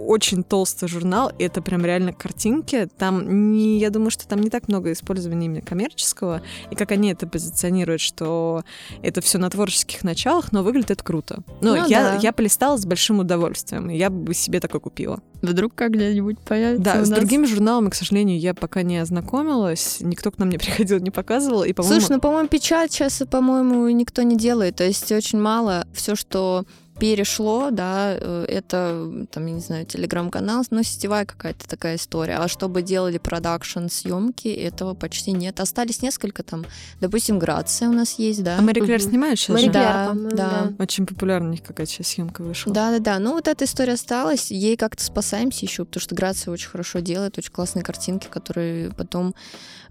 очень 0.09 0.43
толстый 0.43 0.89
журнал, 0.89 1.31
и 1.39 1.45
это 1.45 1.61
прям 1.61 1.85
реально 1.85 2.13
картинки. 2.13 2.89
Там 2.97 3.53
не, 3.53 3.79
я 3.79 3.91
думаю, 3.91 4.11
что 4.11 4.27
там 4.27 4.41
не 4.41 4.51
так 4.51 4.69
много 4.69 4.93
использования 4.93 5.47
именно 5.47 5.61
коммерческого, 5.61 6.43
и 6.71 6.75
как 6.75 6.93
они 6.93 7.13
это 7.13 7.27
позиционируют, 7.27 8.01
что 8.01 8.65
это 9.03 9.21
все 9.21 9.39
на 9.39 9.51
творческих 9.51 10.05
началах, 10.05 10.53
но 10.53 10.63
выглядит 10.63 10.93
это 10.93 11.05
круто. 11.05 11.43
Ну, 11.61 11.77
Ну 11.77 11.87
я, 11.87 12.03
да. 12.03 12.19
я 12.23 12.33
полистала 12.33 12.77
с 12.77 12.87
большим 12.87 13.19
удовольствием, 13.19 13.89
я 13.91 14.09
бы 14.09 14.33
себе 14.35 14.61
такое 14.61 14.81
купила. 14.81 15.21
Вдруг 15.43 15.75
когда-нибудь 15.75 16.39
появится 16.41 16.95
Да, 16.95 17.01
у 17.01 17.05
с 17.05 17.09
другими 17.09 17.47
журналами, 17.47 17.91
к 17.91 17.95
сожалению, 17.95 18.39
я 18.39 18.55
пока 18.55 18.83
не 18.83 18.99
ознакомилась, 18.99 19.99
никто 20.01 20.31
к 20.31 20.39
нам 20.39 20.49
не 20.49 20.59
приходил, 20.59 20.99
не 20.99 21.11
показывал, 21.11 21.65
и, 21.65 21.73
по-моему... 21.73 22.01
Слушай, 22.01 22.17
ну, 22.17 22.21
по-моему, 22.21 22.49
печать 22.49 22.93
сейчас, 22.93 23.23
по-моему, 23.31 23.89
никто 23.91 24.23
не 24.23 24.37
делает. 24.37 24.77
То 24.77 24.85
есть 24.85 25.11
очень 25.13 25.41
мало. 25.41 25.87
Все, 25.93 26.15
что 26.15 26.65
перешло, 26.99 27.71
да, 27.71 28.17
э, 28.19 28.45
это, 28.49 29.27
там, 29.31 29.47
я 29.47 29.53
не 29.55 29.61
знаю, 29.61 29.87
телеграм-канал, 29.87 30.65
ну, 30.71 30.83
сетевая 30.83 31.25
какая-то 31.25 31.69
такая 31.69 31.97
история. 31.97 32.37
А 32.37 32.49
чтобы 32.49 32.83
делали 32.83 33.19
продакшн 33.19 33.87
съемки, 33.89 34.49
этого 34.49 34.95
почти 34.95 35.33
нет. 35.33 35.61
Остались 35.61 36.03
несколько 36.03 36.43
там, 36.43 36.65
допустим, 37.01 37.39
Грация 37.39 37.89
у 37.89 37.93
нас 37.93 38.19
есть, 38.19 38.43
да. 38.43 38.59
А 38.59 38.63
Мэри 38.63 38.81
Клэр 38.81 39.01
снимает 39.01 39.39
сейчас 39.39 39.57
Мэри 39.57 39.69
Да, 39.71 40.09
по-моему, 40.09 40.37
да. 40.37 40.73
Очень 40.79 41.07
популярна 41.07 41.49
у 41.49 41.53
них 41.53 41.63
какая-то 41.63 41.91
сейчас 41.91 42.09
съемка 42.09 42.43
вышла. 42.43 42.73
Да-да-да, 42.73 43.19
ну 43.19 43.35
вот 43.35 43.49
эта 43.49 43.65
история 43.65 43.95
осталась, 43.95 44.51
ей 44.51 44.77
как-то 44.77 45.03
спасаемся 45.03 45.65
еще, 45.65 45.85
потому 45.85 46.01
что 46.01 46.15
Грация 46.15 46.53
очень 46.53 46.69
хорошо 46.69 46.99
делает, 46.99 47.39
очень 47.39 47.53
классные 47.53 47.85
картинки, 47.85 48.27
которые 48.29 48.91
потом 48.91 49.35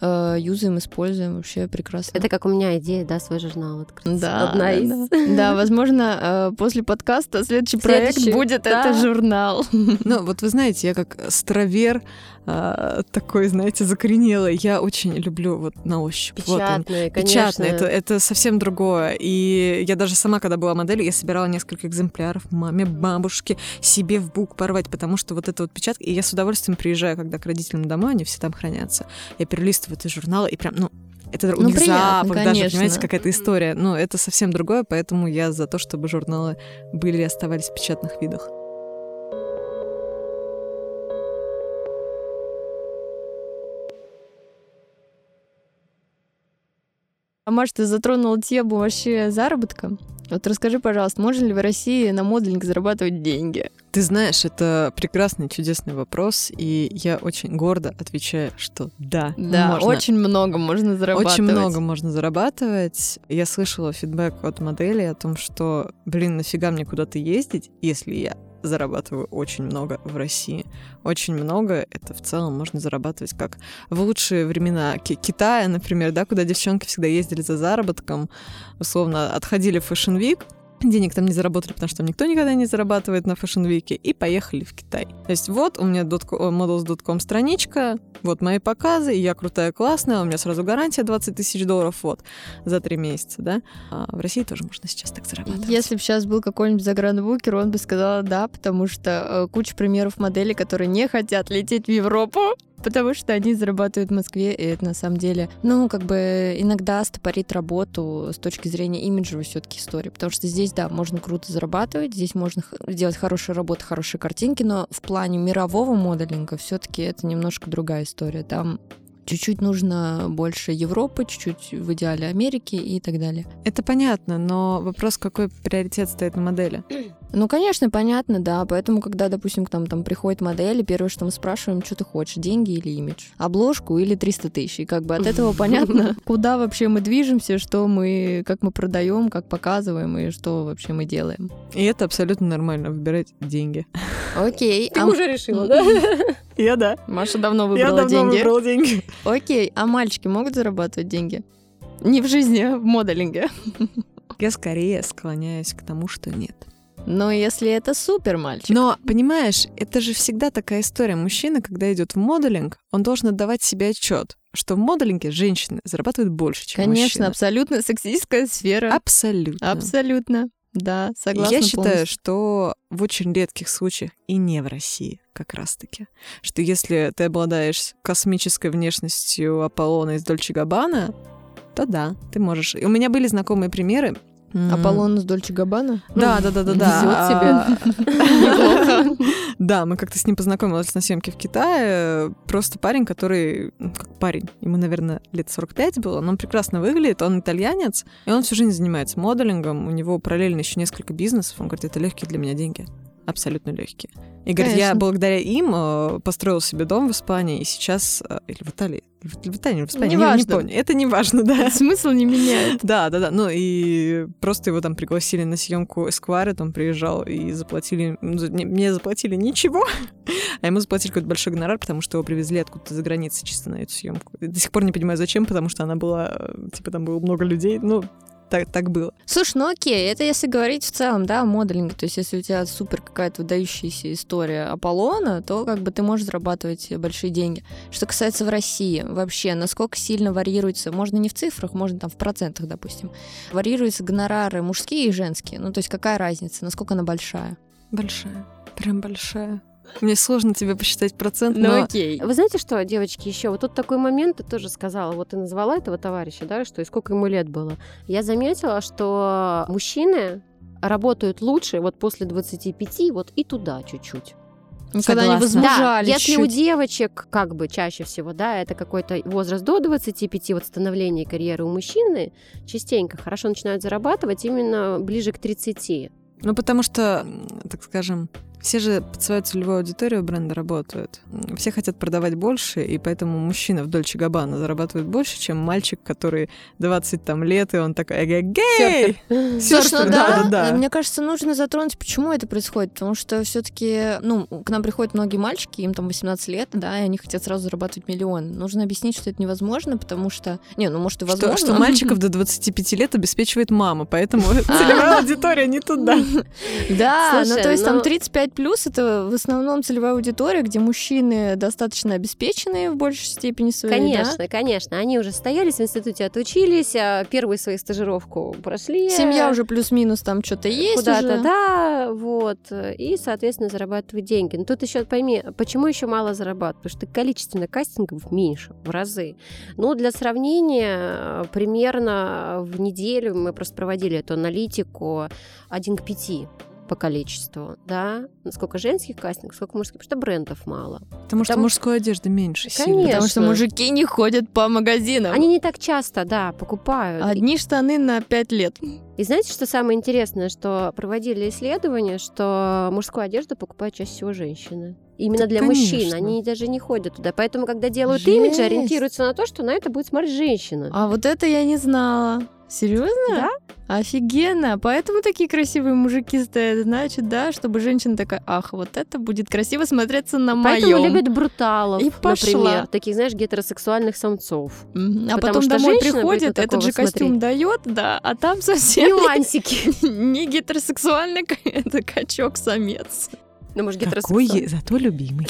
э, 0.01 0.35
юзаем, 0.39 0.77
используем, 0.77 1.37
вообще 1.37 1.67
прекрасно. 1.67 2.17
Это 2.17 2.29
как 2.29 2.45
у 2.45 2.49
меня 2.49 2.77
идея, 2.77 3.05
да, 3.05 3.19
свой 3.19 3.39
журнал 3.39 3.81
открыть. 3.81 4.19
Да, 4.19 4.49
Одна 4.49 4.73
из. 4.73 4.89
да. 4.89 5.07
Да, 5.37 5.55
возможно, 5.55 6.51
э, 6.51 6.55
после 6.57 6.83
подкаста 6.83 6.96
следующий 7.43 7.77
проект 7.77 8.15
Следующий, 8.15 8.31
будет 8.31 8.63
да. 8.63 8.81
это 8.81 8.99
журнал. 8.99 9.65
Ну, 9.71 10.23
вот 10.23 10.41
вы 10.41 10.49
знаете, 10.49 10.87
я 10.87 10.93
как 10.93 11.17
стравер 11.29 12.01
а, 12.49 13.03
такой, 13.11 13.49
знаете, 13.49 13.83
закоренелый. 13.83 14.57
Я 14.61 14.79
очень 14.79 15.13
люблю 15.15 15.57
вот 15.57 15.85
на 15.85 16.01
ощупь. 16.01 16.39
Вот 16.45 16.61
они. 16.61 16.83
Печатные, 16.83 17.11
конечно. 17.11 17.33
Печатные, 17.33 17.69
это, 17.71 17.85
это 17.85 18.19
совсем 18.19 18.57
другое. 18.57 19.17
И 19.19 19.83
я 19.85 19.97
даже 19.97 20.15
сама, 20.15 20.39
когда 20.39 20.55
была 20.55 20.73
моделью, 20.73 21.03
я 21.03 21.11
собирала 21.11 21.45
несколько 21.47 21.87
экземпляров 21.87 22.49
маме, 22.49 22.85
бабушке, 22.85 23.57
себе 23.81 24.19
в 24.19 24.31
бук 24.31 24.55
порвать, 24.55 24.89
потому 24.89 25.17
что 25.17 25.35
вот 25.35 25.49
это 25.49 25.63
вот 25.63 25.73
печатка, 25.73 26.03
и 26.05 26.13
я 26.13 26.23
с 26.23 26.31
удовольствием 26.31 26.77
приезжаю, 26.77 27.17
когда 27.17 27.37
к 27.37 27.45
родителям 27.45 27.83
домой, 27.83 28.11
они 28.11 28.23
все 28.23 28.39
там 28.39 28.53
хранятся. 28.53 29.07
Я 29.39 29.45
перелистываю 29.45 29.99
эти 29.99 30.07
журналы, 30.07 30.49
и 30.49 30.55
прям, 30.55 30.75
ну, 30.77 30.89
это 31.31 31.55
у 31.55 31.61
Ну, 31.61 31.67
них 31.67 31.75
приятно, 31.75 32.23
запах 32.23 32.35
даже, 32.35 32.45
конечно. 32.59 32.79
понимаете, 32.79 32.99
какая-то 33.01 33.29
история. 33.29 33.73
Ну, 33.73 33.95
это 33.95 34.17
совсем 34.17 34.51
другое, 34.51 34.83
поэтому 34.83 35.27
я 35.27 35.51
за 35.51 35.67
то, 35.67 35.77
чтобы 35.77 36.07
журналы 36.07 36.57
были 36.93 37.17
и 37.17 37.23
оставались 37.23 37.69
в 37.69 37.73
печатных 37.73 38.21
видах. 38.21 38.49
А 47.45 47.51
Маш, 47.51 47.71
ты 47.71 47.85
затронула 47.85 48.41
тему 48.41 48.77
вообще 48.77 49.31
заработка. 49.31 49.91
Вот 50.29 50.45
расскажи, 50.47 50.79
пожалуйста, 50.79 51.21
можно 51.21 51.45
ли 51.45 51.53
в 51.53 51.61
России 51.61 52.09
на 52.11 52.23
моделинг 52.23 52.63
зарабатывать 52.63 53.21
деньги? 53.21 53.71
Ты 53.91 54.01
знаешь, 54.01 54.45
это 54.45 54.91
прекрасный, 54.95 55.49
чудесный 55.49 55.93
вопрос, 55.93 56.51
и 56.55 56.89
я 56.93 57.17
очень 57.17 57.55
гордо 57.55 57.95
отвечаю, 57.99 58.51
что 58.57 58.89
да, 58.99 59.33
Да, 59.37 59.71
можно. 59.73 59.87
очень 59.87 60.15
много 60.15 60.57
можно 60.57 60.95
зарабатывать. 60.97 61.33
Очень 61.33 61.43
много 61.45 61.79
можно 61.79 62.11
зарабатывать. 62.11 63.19
Я 63.29 63.45
слышала 63.45 63.93
фидбэк 63.93 64.43
от 64.43 64.59
моделей 64.59 65.05
о 65.05 65.15
том, 65.15 65.37
что, 65.37 65.91
блин, 66.05 66.37
нафига 66.37 66.71
мне 66.71 66.85
куда-то 66.85 67.17
ездить, 67.17 67.71
если 67.81 68.13
я 68.15 68.37
зарабатываю 68.67 69.25
очень 69.25 69.63
много 69.63 69.99
в 70.03 70.15
России. 70.17 70.65
Очень 71.03 71.35
много. 71.35 71.85
Это 71.91 72.13
в 72.13 72.21
целом 72.21 72.57
можно 72.57 72.79
зарабатывать 72.79 73.33
как 73.37 73.57
в 73.89 73.99
лучшие 74.01 74.45
времена 74.45 74.97
Ки- 74.97 75.15
Китая, 75.15 75.67
например, 75.67 76.11
да, 76.11 76.25
куда 76.25 76.43
девчонки 76.43 76.85
всегда 76.85 77.07
ездили 77.07 77.41
за 77.41 77.57
заработком, 77.57 78.29
условно 78.79 79.33
отходили 79.33 79.79
в 79.79 79.91
Fashion 79.91 80.17
Week, 80.19 80.43
денег 80.81 81.13
там 81.13 81.25
не 81.25 81.33
заработали, 81.33 81.73
потому 81.73 81.87
что 81.87 81.97
там 81.97 82.07
никто 82.07 82.25
никогда 82.25 82.53
не 82.53 82.65
зарабатывает 82.65 83.25
на 83.25 83.33
Fashion 83.33 83.65
Week, 83.65 83.93
и 83.93 84.13
поехали 84.13 84.63
в 84.63 84.73
Китай. 84.73 85.05
То 85.25 85.31
есть 85.31 85.49
вот 85.49 85.77
у 85.77 85.85
меня 85.85 86.03
models.com 86.03 87.19
страничка, 87.19 87.97
вот 88.23 88.41
мои 88.41 88.59
показы, 88.59 89.13
я 89.13 89.33
крутая, 89.33 89.71
классная, 89.71 90.21
у 90.21 90.25
меня 90.25 90.37
сразу 90.37 90.63
гарантия 90.63 91.03
20 91.03 91.35
тысяч 91.35 91.65
долларов, 91.65 91.97
вот, 92.03 92.21
за 92.65 92.79
три 92.79 92.97
месяца, 92.97 93.41
да. 93.41 93.61
А 93.91 94.05
в 94.11 94.19
России 94.19 94.43
тоже 94.43 94.63
можно 94.63 94.87
сейчас 94.87 95.11
так 95.11 95.25
зарабатывать. 95.25 95.67
Если 95.67 95.95
бы 95.95 96.01
сейчас 96.01 96.25
был 96.25 96.41
какой-нибудь 96.41 96.83
загранбукер, 96.83 97.55
он 97.55 97.71
бы 97.71 97.77
сказал 97.77 98.23
да, 98.23 98.47
потому 98.47 98.87
что 98.87 99.25
э, 99.27 99.47
куча 99.51 99.75
примеров 99.75 100.17
моделей, 100.17 100.53
которые 100.53 100.87
не 100.87 101.07
хотят 101.07 101.49
лететь 101.49 101.87
в 101.87 101.91
Европу, 101.91 102.39
потому 102.83 103.13
что 103.13 103.33
они 103.33 103.53
зарабатывают 103.53 104.11
в 104.11 104.13
Москве, 104.13 104.53
и 104.53 104.63
это 104.63 104.85
на 104.85 104.93
самом 104.93 105.17
деле, 105.17 105.49
ну, 105.63 105.89
как 105.89 106.03
бы 106.03 106.55
иногда 106.57 107.03
стопорит 107.03 107.51
работу 107.51 108.29
с 108.33 108.37
точки 108.37 108.67
зрения 108.67 109.01
имиджевой 109.03 109.43
все 109.43 109.59
таки 109.59 109.79
истории, 109.79 110.09
потому 110.09 110.31
что 110.31 110.47
здесь, 110.47 110.73
да, 110.73 110.89
можно 110.89 111.19
круто 111.19 111.51
зарабатывать, 111.51 112.13
здесь 112.13 112.35
можно 112.35 112.63
делать 112.87 113.17
хорошую 113.17 113.55
работу, 113.55 113.85
хорошие 113.85 114.19
картинки, 114.19 114.63
но 114.63 114.87
в 114.91 115.01
плане 115.01 115.37
мирового 115.37 115.95
моделинга 115.95 116.57
все 116.57 116.77
таки 116.77 117.01
это 117.01 117.25
немножко 117.27 117.69
другая 117.69 118.03
история. 118.03 118.43
Там 118.43 118.79
чуть-чуть 119.27 119.61
нужно 119.61 120.27
больше 120.29 120.71
Европы, 120.71 121.25
чуть-чуть 121.25 121.71
в 121.79 121.93
идеале 121.93 122.27
Америки 122.27 122.75
и 122.75 122.99
так 122.99 123.19
далее. 123.19 123.45
Это 123.65 123.83
понятно, 123.83 124.37
но 124.37 124.81
вопрос, 124.81 125.17
какой 125.17 125.49
приоритет 125.49 126.09
стоит 126.09 126.35
на 126.35 126.41
модели. 126.41 126.83
Ну, 127.33 127.47
конечно, 127.47 127.89
понятно, 127.89 128.39
да. 128.39 128.65
Поэтому, 128.65 129.01
когда, 129.01 129.27
допустим, 129.29 129.65
к 129.65 129.73
нам 129.73 129.85
там 129.85 130.03
приходит 130.03 130.41
модель, 130.41 130.79
и 130.79 130.83
первое, 130.83 131.09
что 131.09 131.25
мы 131.25 131.31
спрашиваем, 131.31 131.83
что 131.83 131.95
ты 131.95 132.03
хочешь, 132.03 132.35
деньги 132.35 132.71
или 132.71 132.89
имидж? 132.89 133.25
Обложку 133.37 133.97
или 133.97 134.15
300 134.15 134.49
тысяч? 134.49 134.79
И 134.79 134.85
как 134.85 135.03
бы 135.03 135.15
от 135.15 135.25
этого 135.27 135.53
понятно, 135.53 136.15
куда 136.25 136.57
вообще 136.57 136.87
мы 136.87 137.01
движемся, 137.01 137.57
что 137.59 137.87
мы, 137.87 138.43
как 138.45 138.61
мы 138.61 138.71
продаем, 138.71 139.29
как 139.29 139.47
показываем 139.47 140.17
и 140.17 140.31
что 140.31 140.63
вообще 140.63 140.93
мы 140.93 141.05
делаем. 141.05 141.51
И 141.73 141.83
это 141.83 142.05
абсолютно 142.05 142.47
нормально, 142.47 142.91
выбирать 142.91 143.33
деньги. 143.41 143.85
Окей. 144.35 144.89
Ты 144.89 144.99
а 144.99 145.05
уже 145.05 145.27
решила, 145.27 145.67
да? 145.67 145.83
Я 146.57 146.75
да. 146.75 146.97
Маша 147.07 147.37
давно 147.37 147.63
Я 147.63 147.69
выбрала 147.69 147.97
давно 147.97 148.09
деньги. 148.09 148.37
выбрала 148.37 148.61
деньги. 148.61 149.03
Окей. 149.25 149.71
А 149.75 149.85
мальчики 149.85 150.27
могут 150.27 150.55
зарабатывать 150.55 151.07
деньги? 151.07 151.43
Не 152.01 152.21
в 152.21 152.27
жизни, 152.27 152.61
а 152.61 152.77
в 152.77 152.83
моделинге. 152.83 153.49
Я 154.39 154.51
скорее 154.51 155.01
склоняюсь 155.03 155.73
к 155.73 155.83
тому, 155.83 156.07
что 156.07 156.29
нет. 156.29 156.55
Но 157.07 157.31
если 157.31 157.71
это 157.71 157.93
супер 157.93 158.35
мальчик. 158.37 158.69
Но, 158.69 158.97
понимаешь, 159.07 159.67
это 159.77 160.01
же 160.01 160.13
всегда 160.13 160.51
такая 160.51 160.81
история. 160.81 161.15
Мужчина, 161.15 161.61
когда 161.61 161.91
идет 161.93 162.15
в 162.15 162.17
моделинг, 162.17 162.77
он 162.91 163.01
должен 163.01 163.29
отдавать 163.29 163.63
себе 163.63 163.89
отчет, 163.89 164.37
что 164.53 164.75
в 164.75 164.77
моделинге 164.77 165.31
женщины 165.31 165.79
зарабатывают 165.85 166.33
больше, 166.33 166.67
чем 166.67 166.83
Конечно, 166.83 167.03
мужчины. 167.03 167.23
абсолютно 167.25 167.81
сексистская 167.81 168.45
сфера. 168.45 168.93
Абсолютно. 168.93 169.71
Абсолютно. 169.71 170.49
Да, 170.73 171.11
согласна 171.17 171.55
Я 171.55 171.61
считаю, 171.61 171.83
полностью. 171.85 172.07
что 172.07 172.75
в 172.89 173.01
очень 173.01 173.31
редких 173.31 173.69
случаях, 173.69 174.11
и 174.27 174.35
не 174.35 174.61
в 174.61 174.67
России 174.67 175.21
как 175.31 175.53
раз-таки, 175.53 176.07
что 176.41 176.61
если 176.61 177.13
ты 177.15 177.23
обладаешь 177.23 177.93
космической 178.03 178.69
внешностью 178.69 179.63
Аполлона 179.63 180.17
из 180.17 180.23
Дольче 180.23 180.51
Габбана, 180.51 181.15
то 181.73 181.85
да, 181.85 182.15
ты 182.33 182.39
можешь. 182.41 182.75
И 182.75 182.83
у 182.83 182.89
меня 182.89 183.09
были 183.09 183.27
знакомые 183.27 183.69
примеры. 183.69 184.17
Аполлон 184.71 185.17
с 185.19 185.23
Дольче 185.23 185.53
Габбана? 185.53 186.01
Да, 186.15 186.39
да, 186.41 186.51
да, 186.51 186.63
да, 186.63 186.73
да. 186.73 187.01
Везёт 187.01 187.27
тебе. 187.27 187.97
А. 188.49 189.37
Да, 189.59 189.85
мы 189.85 189.97
как-то 189.97 190.19
с 190.19 190.25
ним 190.27 190.35
познакомились 190.35 190.93
на 190.93 191.01
съемке 191.01 191.31
в 191.31 191.35
Китае. 191.35 192.31
Просто 192.47 192.77
парень, 192.77 193.05
который... 193.05 193.73
ну, 193.79 193.91
как 193.91 194.07
парень, 194.19 194.49
ему, 194.61 194.77
наверное, 194.77 195.21
лет 195.31 195.49
45 195.49 195.99
было, 195.99 196.21
но 196.21 196.29
он 196.29 196.37
прекрасно 196.37 196.79
выглядит, 196.79 197.21
он 197.21 197.39
итальянец, 197.39 198.05
и 198.25 198.31
он 198.31 198.43
всю 198.43 198.55
жизнь 198.55 198.71
занимается 198.71 199.19
моделингом, 199.19 199.87
у 199.87 199.91
него 199.91 200.19
параллельно 200.19 200.59
еще 200.59 200.79
несколько 200.79 201.13
бизнесов. 201.13 201.59
Он 201.59 201.67
говорит, 201.67 201.85
это 201.85 201.99
легкие 201.99 202.29
для 202.29 202.37
меня 202.37 202.53
деньги. 202.53 202.85
Абсолютно 203.27 203.71
легкие. 203.71 204.09
И 204.45 204.53
говорит, 204.53 204.77
я 204.77 204.91
Конечно. 204.91 204.95
благодаря 204.95 205.37
им 205.37 205.71
э, 205.75 206.19
построил 206.21 206.61
себе 206.61 206.85
дом 206.85 207.09
в 207.09 207.11
Испании, 207.11 207.59
и 207.59 207.65
сейчас... 207.65 208.23
э, 208.27 208.39
Или 208.47 208.63
в 208.63 208.69
Италии. 208.69 209.03
В, 209.21 209.33
в 209.35 209.55
Италии, 209.57 209.81
в 209.85 209.89
Испании, 209.89 210.11
не, 210.11 210.15
не 210.15 210.21
Неважно. 210.21 210.55
помню. 210.55 210.73
Это 210.73 210.93
не 210.93 211.05
важно, 211.05 211.43
да. 211.43 211.69
Смысл 211.69 212.11
не 212.11 212.23
меняет. 212.23 212.79
Да, 212.83 213.09
да, 213.09 213.19
да. 213.19 213.31
Ну 213.31 213.49
и 213.51 214.27
просто 214.39 214.69
его 214.69 214.79
там 214.79 214.95
пригласили 214.95 215.43
на 215.43 215.57
съемку 215.57 216.07
Эсквайра, 216.07 216.55
он 216.57 216.71
приезжал 216.71 217.23
и 217.23 217.51
заплатили. 217.51 218.17
ну, 218.21 218.41
мне 218.49 218.93
заплатили 218.93 219.35
ничего, 219.35 219.85
а 220.61 220.65
ему 220.67 220.79
заплатили 220.79 221.11
какой-то 221.11 221.27
большой 221.27 221.51
гонорар, 221.51 221.77
потому 221.77 221.99
что 221.99 222.17
его 222.17 222.23
привезли 222.23 222.59
откуда-то 222.59 222.93
за 222.93 223.01
границы 223.03 223.45
чисто 223.45 223.69
на 223.69 223.75
эту 223.81 223.91
съемку. 223.91 224.31
До 224.39 224.57
сих 224.57 224.71
пор 224.71 224.85
не 224.85 224.93
понимаю, 224.93 225.17
зачем, 225.17 225.45
потому 225.45 225.67
что 225.67 225.83
она 225.83 225.97
была, 225.97 226.31
э, 226.33 226.69
типа, 226.73 226.91
там 226.91 227.03
было 227.03 227.19
много 227.19 227.43
людей. 227.43 227.79
Ну, 227.79 228.05
так, 228.49 228.71
так 228.71 228.89
было. 228.89 229.13
Слушай, 229.25 229.53
ну 229.55 229.69
окей, 229.69 230.09
это 230.09 230.23
если 230.23 230.47
говорить 230.47 230.83
в 230.83 230.91
целом, 230.91 231.25
да, 231.25 231.41
о 231.41 231.45
моделинге. 231.45 231.95
То 231.95 232.05
есть, 232.05 232.17
если 232.17 232.37
у 232.37 232.41
тебя 232.41 232.65
супер 232.65 233.01
какая-то 233.01 233.41
выдающаяся 233.41 234.11
история 234.13 234.63
Аполлона, 234.65 235.41
то 235.41 235.65
как 235.65 235.79
бы 235.79 235.91
ты 235.91 236.01
можешь 236.01 236.25
зарабатывать 236.25 236.95
большие 236.97 237.29
деньги. 237.29 237.63
Что 237.91 238.05
касается 238.05 238.45
в 238.45 238.49
России, 238.49 239.03
вообще, 239.07 239.55
насколько 239.55 239.97
сильно 239.97 240.33
варьируется, 240.33 240.91
можно 240.91 241.17
не 241.17 241.29
в 241.29 241.33
цифрах, 241.33 241.73
можно 241.73 241.99
там 241.99 242.09
в 242.09 242.15
процентах, 242.15 242.67
допустим, 242.67 243.11
варьируются 243.51 244.03
гонорары 244.03 244.61
мужские 244.61 245.07
и 245.07 245.11
женские. 245.11 245.59
Ну, 245.59 245.71
то 245.71 245.79
есть, 245.79 245.89
какая 245.89 246.17
разница, 246.17 246.63
насколько 246.63 246.93
она 246.93 247.03
большая? 247.03 247.57
Большая. 247.91 248.45
Прям 248.75 249.01
большая. 249.01 249.61
Мне 250.01 250.15
сложно 250.15 250.53
тебе 250.53 250.75
посчитать 250.75 251.13
процент, 251.15 251.57
Ну 251.57 251.67
но... 251.67 251.83
окей. 251.83 252.19
Вы 252.21 252.33
знаете 252.33 252.57
что, 252.57 252.83
девочки, 252.85 253.27
еще 253.27 253.49
вот 253.49 253.61
тут 253.61 253.73
такой 253.73 253.97
момент, 253.97 254.37
ты 254.37 254.43
тоже 254.43 254.69
сказала, 254.69 255.13
вот 255.13 255.29
ты 255.29 255.37
назвала 255.37 255.77
этого 255.77 255.97
товарища, 255.97 256.45
да, 256.45 256.65
что 256.65 256.81
и 256.81 256.85
сколько 256.85 257.13
ему 257.13 257.27
лет 257.27 257.49
было. 257.49 257.73
Я 258.07 258.23
заметила, 258.23 258.81
что 258.81 259.65
мужчины 259.69 260.41
работают 260.81 261.41
лучше 261.41 261.79
вот 261.79 261.97
после 261.97 262.25
25, 262.25 263.11
вот 263.11 263.31
и 263.35 263.43
туда 263.43 263.81
чуть-чуть. 263.83 264.35
Никогда 264.93 265.23
не 265.23 265.33
Согласна. 265.33 265.61
Да, 265.61 265.67
возмужали 265.69 266.07
если 266.07 266.35
у 266.37 266.45
чуть-чуть. 266.45 266.55
девочек, 266.55 267.27
как 267.29 267.55
бы 267.55 267.67
чаще 267.67 268.03
всего, 268.05 268.31
да, 268.31 268.61
это 268.61 268.73
какой-то 268.73 269.19
возраст 269.25 269.63
до 269.63 269.79
25, 269.79 270.51
вот 270.53 270.65
становление 270.65 271.25
карьеры 271.25 271.65
у 271.65 271.69
мужчины, 271.69 272.31
частенько 272.65 273.17
хорошо 273.17 273.49
начинают 273.49 273.81
зарабатывать 273.81 274.45
именно 274.45 274.97
ближе 274.99 275.33
к 275.33 275.39
30. 275.39 276.09
Ну, 276.41 276.55
потому 276.55 276.83
что, 276.83 277.25
так 277.69 277.83
скажем, 277.83 278.29
все 278.61 278.79
же 278.79 279.01
под 279.01 279.21
свою 279.21 279.41
целевую 279.41 279.77
аудиторию 279.77 280.23
бренда 280.23 280.55
работают. 280.55 281.21
Все 281.55 281.71
хотят 281.71 281.97
продавать 281.97 282.35
больше, 282.35 282.83
и 282.83 282.97
поэтому 282.97 283.37
мужчина 283.39 283.83
в 283.83 283.87
Дольче 283.87 284.17
Габбана 284.17 284.57
зарабатывает 284.57 285.07
больше, 285.07 285.39
чем 285.39 285.57
мальчик, 285.57 285.99
который 286.03 286.49
20 286.79 287.23
там 287.23 287.43
лет, 287.43 287.73
и 287.73 287.77
он 287.77 287.93
такой 287.93 288.25
эгегей! 288.25 289.17
Слушай, 289.61 290.05
ну 290.05 290.11
да, 290.11 290.43
да-да-да. 290.43 290.73
мне 290.75 290.89
кажется, 290.89 291.21
нужно 291.21 291.55
затронуть, 291.55 291.97
почему 291.97 292.31
это 292.33 292.47
происходит, 292.47 292.93
потому 292.93 293.15
что 293.15 293.43
все-таки, 293.43 294.13
ну, 294.21 294.47
к 294.47 294.69
нам 294.69 294.83
приходят 294.83 295.13
многие 295.13 295.37
мальчики, 295.37 295.81
им 295.81 295.93
там 295.93 296.07
18 296.07 296.47
лет, 296.49 296.69
да, 296.73 296.99
и 296.99 297.03
они 297.03 297.17
хотят 297.17 297.43
сразу 297.43 297.63
зарабатывать 297.63 298.07
миллион. 298.07 298.57
Нужно 298.57 298.83
объяснить, 298.83 299.15
что 299.17 299.29
это 299.29 299.41
невозможно, 299.41 299.97
потому 299.97 300.29
что, 300.29 300.59
не, 300.75 300.89
ну, 300.89 300.99
может, 300.99 301.21
и 301.21 301.25
Что, 301.25 301.33
возможно. 301.33 301.57
что 301.57 301.73
мальчиков 301.75 302.17
до 302.17 302.29
25 302.29 302.93
лет 302.93 303.15
обеспечивает 303.15 303.71
мама, 303.71 304.05
поэтому 304.05 304.43
целевая 304.53 305.19
аудитория 305.19 305.67
не 305.67 305.79
туда. 305.79 306.17
Да, 306.89 307.43
Слушай, 307.43 307.57
ну 307.57 307.63
то 307.63 307.71
есть 307.71 307.83
ну- 307.83 307.89
там 307.89 308.01
35 308.01 308.46
плюс 308.47 308.87
это 308.87 309.27
в 309.29 309.33
основном 309.33 309.83
целевая 309.83 310.13
аудитория, 310.13 310.61
где 310.61 310.79
мужчины 310.79 311.55
достаточно 311.55 312.15
обеспеченные 312.15 312.91
в 312.91 312.95
большей 312.95 313.25
степени 313.25 313.71
своей. 313.71 314.13
да? 314.13 314.23
Конечно, 314.23 314.47
конечно. 314.47 314.97
Они 314.97 315.19
уже 315.19 315.31
стоялись 315.31 315.75
в 315.75 315.81
институте, 315.81 316.25
отучились, 316.25 316.95
а 316.95 317.25
первую 317.25 317.57
свою 317.57 317.77
стажировку 317.77 318.55
прошли. 318.63 319.09
Семья 319.09 319.49
уже 319.49 319.65
плюс-минус 319.65 320.21
там 320.21 320.43
что-то 320.43 320.67
есть 320.67 320.97
куда-то, 320.97 321.35
уже. 321.35 321.43
да, 321.43 322.09
вот, 322.11 322.59
и, 322.71 323.17
соответственно, 323.17 323.69
зарабатывать 323.69 324.25
деньги. 324.25 324.55
Но 324.55 324.65
тут 324.65 324.81
еще 324.83 325.05
пойми, 325.05 325.43
почему 325.57 325.87
еще 325.87 326.07
мало 326.07 326.33
зарабатывают? 326.33 326.77
Потому 326.83 326.97
что 326.97 327.07
количественно 327.07 327.67
кастингов 327.67 328.31
меньше, 328.31 328.73
в 328.83 328.89
разы. 328.89 329.35
Ну, 329.77 329.95
для 329.95 330.11
сравнения, 330.11 331.43
примерно 331.53 332.59
в 332.61 332.79
неделю 332.79 333.35
мы 333.35 333.53
просто 333.53 333.75
проводили 333.75 334.17
эту 334.17 334.33
аналитику 334.33 335.27
1 335.69 335.97
к 335.97 336.05
5 336.05 336.31
по 336.87 336.95
количеству, 336.95 337.75
да, 337.85 338.25
сколько 338.51 338.77
женских 338.77 339.17
кастингов, 339.17 339.55
сколько 339.55 339.77
мужских, 339.77 339.99
потому 339.99 340.05
что 340.07 340.15
брендов 340.17 340.65
мало. 340.65 341.01
Потому 341.23 341.43
что 341.43 341.53
Потому- 341.53 341.63
мужской 341.65 341.97
одежды 341.97 342.29
меньше 342.29 342.69
сильно. 342.69 342.85
Конечно. 342.93 343.11
Потому 343.11 343.27
что 343.27 343.41
мужики 343.41 343.89
не 343.89 344.05
ходят 344.05 344.49
по 344.49 344.67
магазинам. 344.67 345.33
Они 345.33 345.47
не 345.47 345.59
так 345.59 345.77
часто, 345.79 346.25
да, 346.25 346.53
покупают. 346.53 347.23
Одни 347.25 347.57
штаны 347.57 347.97
на 347.97 348.21
5 348.21 348.51
лет. 348.51 348.77
И 349.17 349.23
знаете, 349.23 349.51
что 349.51 349.65
самое 349.65 349.97
интересное, 349.97 350.49
что 350.49 350.93
проводили 350.95 351.49
исследования, 351.49 352.17
что 352.17 352.89
мужскую 352.91 353.23
одежду 353.25 353.55
покупают 353.55 353.95
чаще 353.95 354.11
всего 354.11 354.33
женщины. 354.33 354.95
Именно 355.17 355.39
Так, 355.39 355.49
для 355.49 355.59
конечно. 355.61 355.97
мужчин. 355.97 356.13
Они 356.13 356.43
даже 356.43 356.67
не 356.67 356.77
ходят 356.77 357.15
туда. 357.15 357.33
Поэтому, 357.35 357.65
когда 357.65 357.89
делают 357.89 358.21
Жесть. 358.21 358.37
имидж, 358.37 358.61
ориентируются 358.61 359.23
на 359.23 359.33
то, 359.33 359.47
что 359.47 359.63
на 359.63 359.71
это 359.73 359.89
будет 359.89 360.05
смотреть 360.05 360.35
женщина. 360.37 360.91
А 360.93 361.07
вот 361.07 361.25
это 361.25 361.47
я 361.47 361.63
не 361.63 361.77
знала. 361.77 362.43
Серьезно? 362.69 363.09
Да. 363.29 363.49
Офигенно. 363.87 364.77
Поэтому 364.77 365.21
такие 365.21 365.47
красивые 365.47 365.93
мужики 365.93 366.43
стоят, 366.43 366.83
значит, 366.83 367.29
да, 367.29 367.53
чтобы 367.53 367.79
женщина 367.79 368.17
такая, 368.17 368.43
ах, 368.45 368.73
вот 368.73 368.97
это 368.97 369.17
будет 369.17 369.47
красиво 369.49 369.85
смотреться 369.85 370.37
на 370.37 370.61
Поэтому 370.61 370.91
моем. 370.97 371.13
любят 371.13 371.29
бруталов, 371.33 372.01
И 372.01 372.09
пошла. 372.09 372.51
например. 372.59 372.87
Таких, 372.87 373.15
знаешь, 373.15 373.33
гетеросексуальных 373.33 374.17
самцов. 374.17 374.73
Мгм. 374.93 375.29
А 375.31 375.35
Потому 375.35 375.39
потом 375.39 375.61
что 375.61 375.71
домой 375.77 375.99
приходит, 375.99 376.43
этот 376.49 376.65
такого 376.65 376.81
же 376.81 376.91
костюм 376.91 377.27
смотреть. 377.29 377.39
дает, 377.39 377.81
да, 377.85 378.19
а 378.21 378.35
там 378.35 378.61
совсем 378.61 379.09
Нюансики. 379.17 380.05
не 380.05 380.45
гетеросексуальный 380.47 381.45
это 381.63 382.01
качок-самец. 382.03 383.29
Ну, 383.77 383.83
может, 383.83 384.03
Какой, 384.03 384.47
зато 384.67 384.97
любимый. 384.97 385.45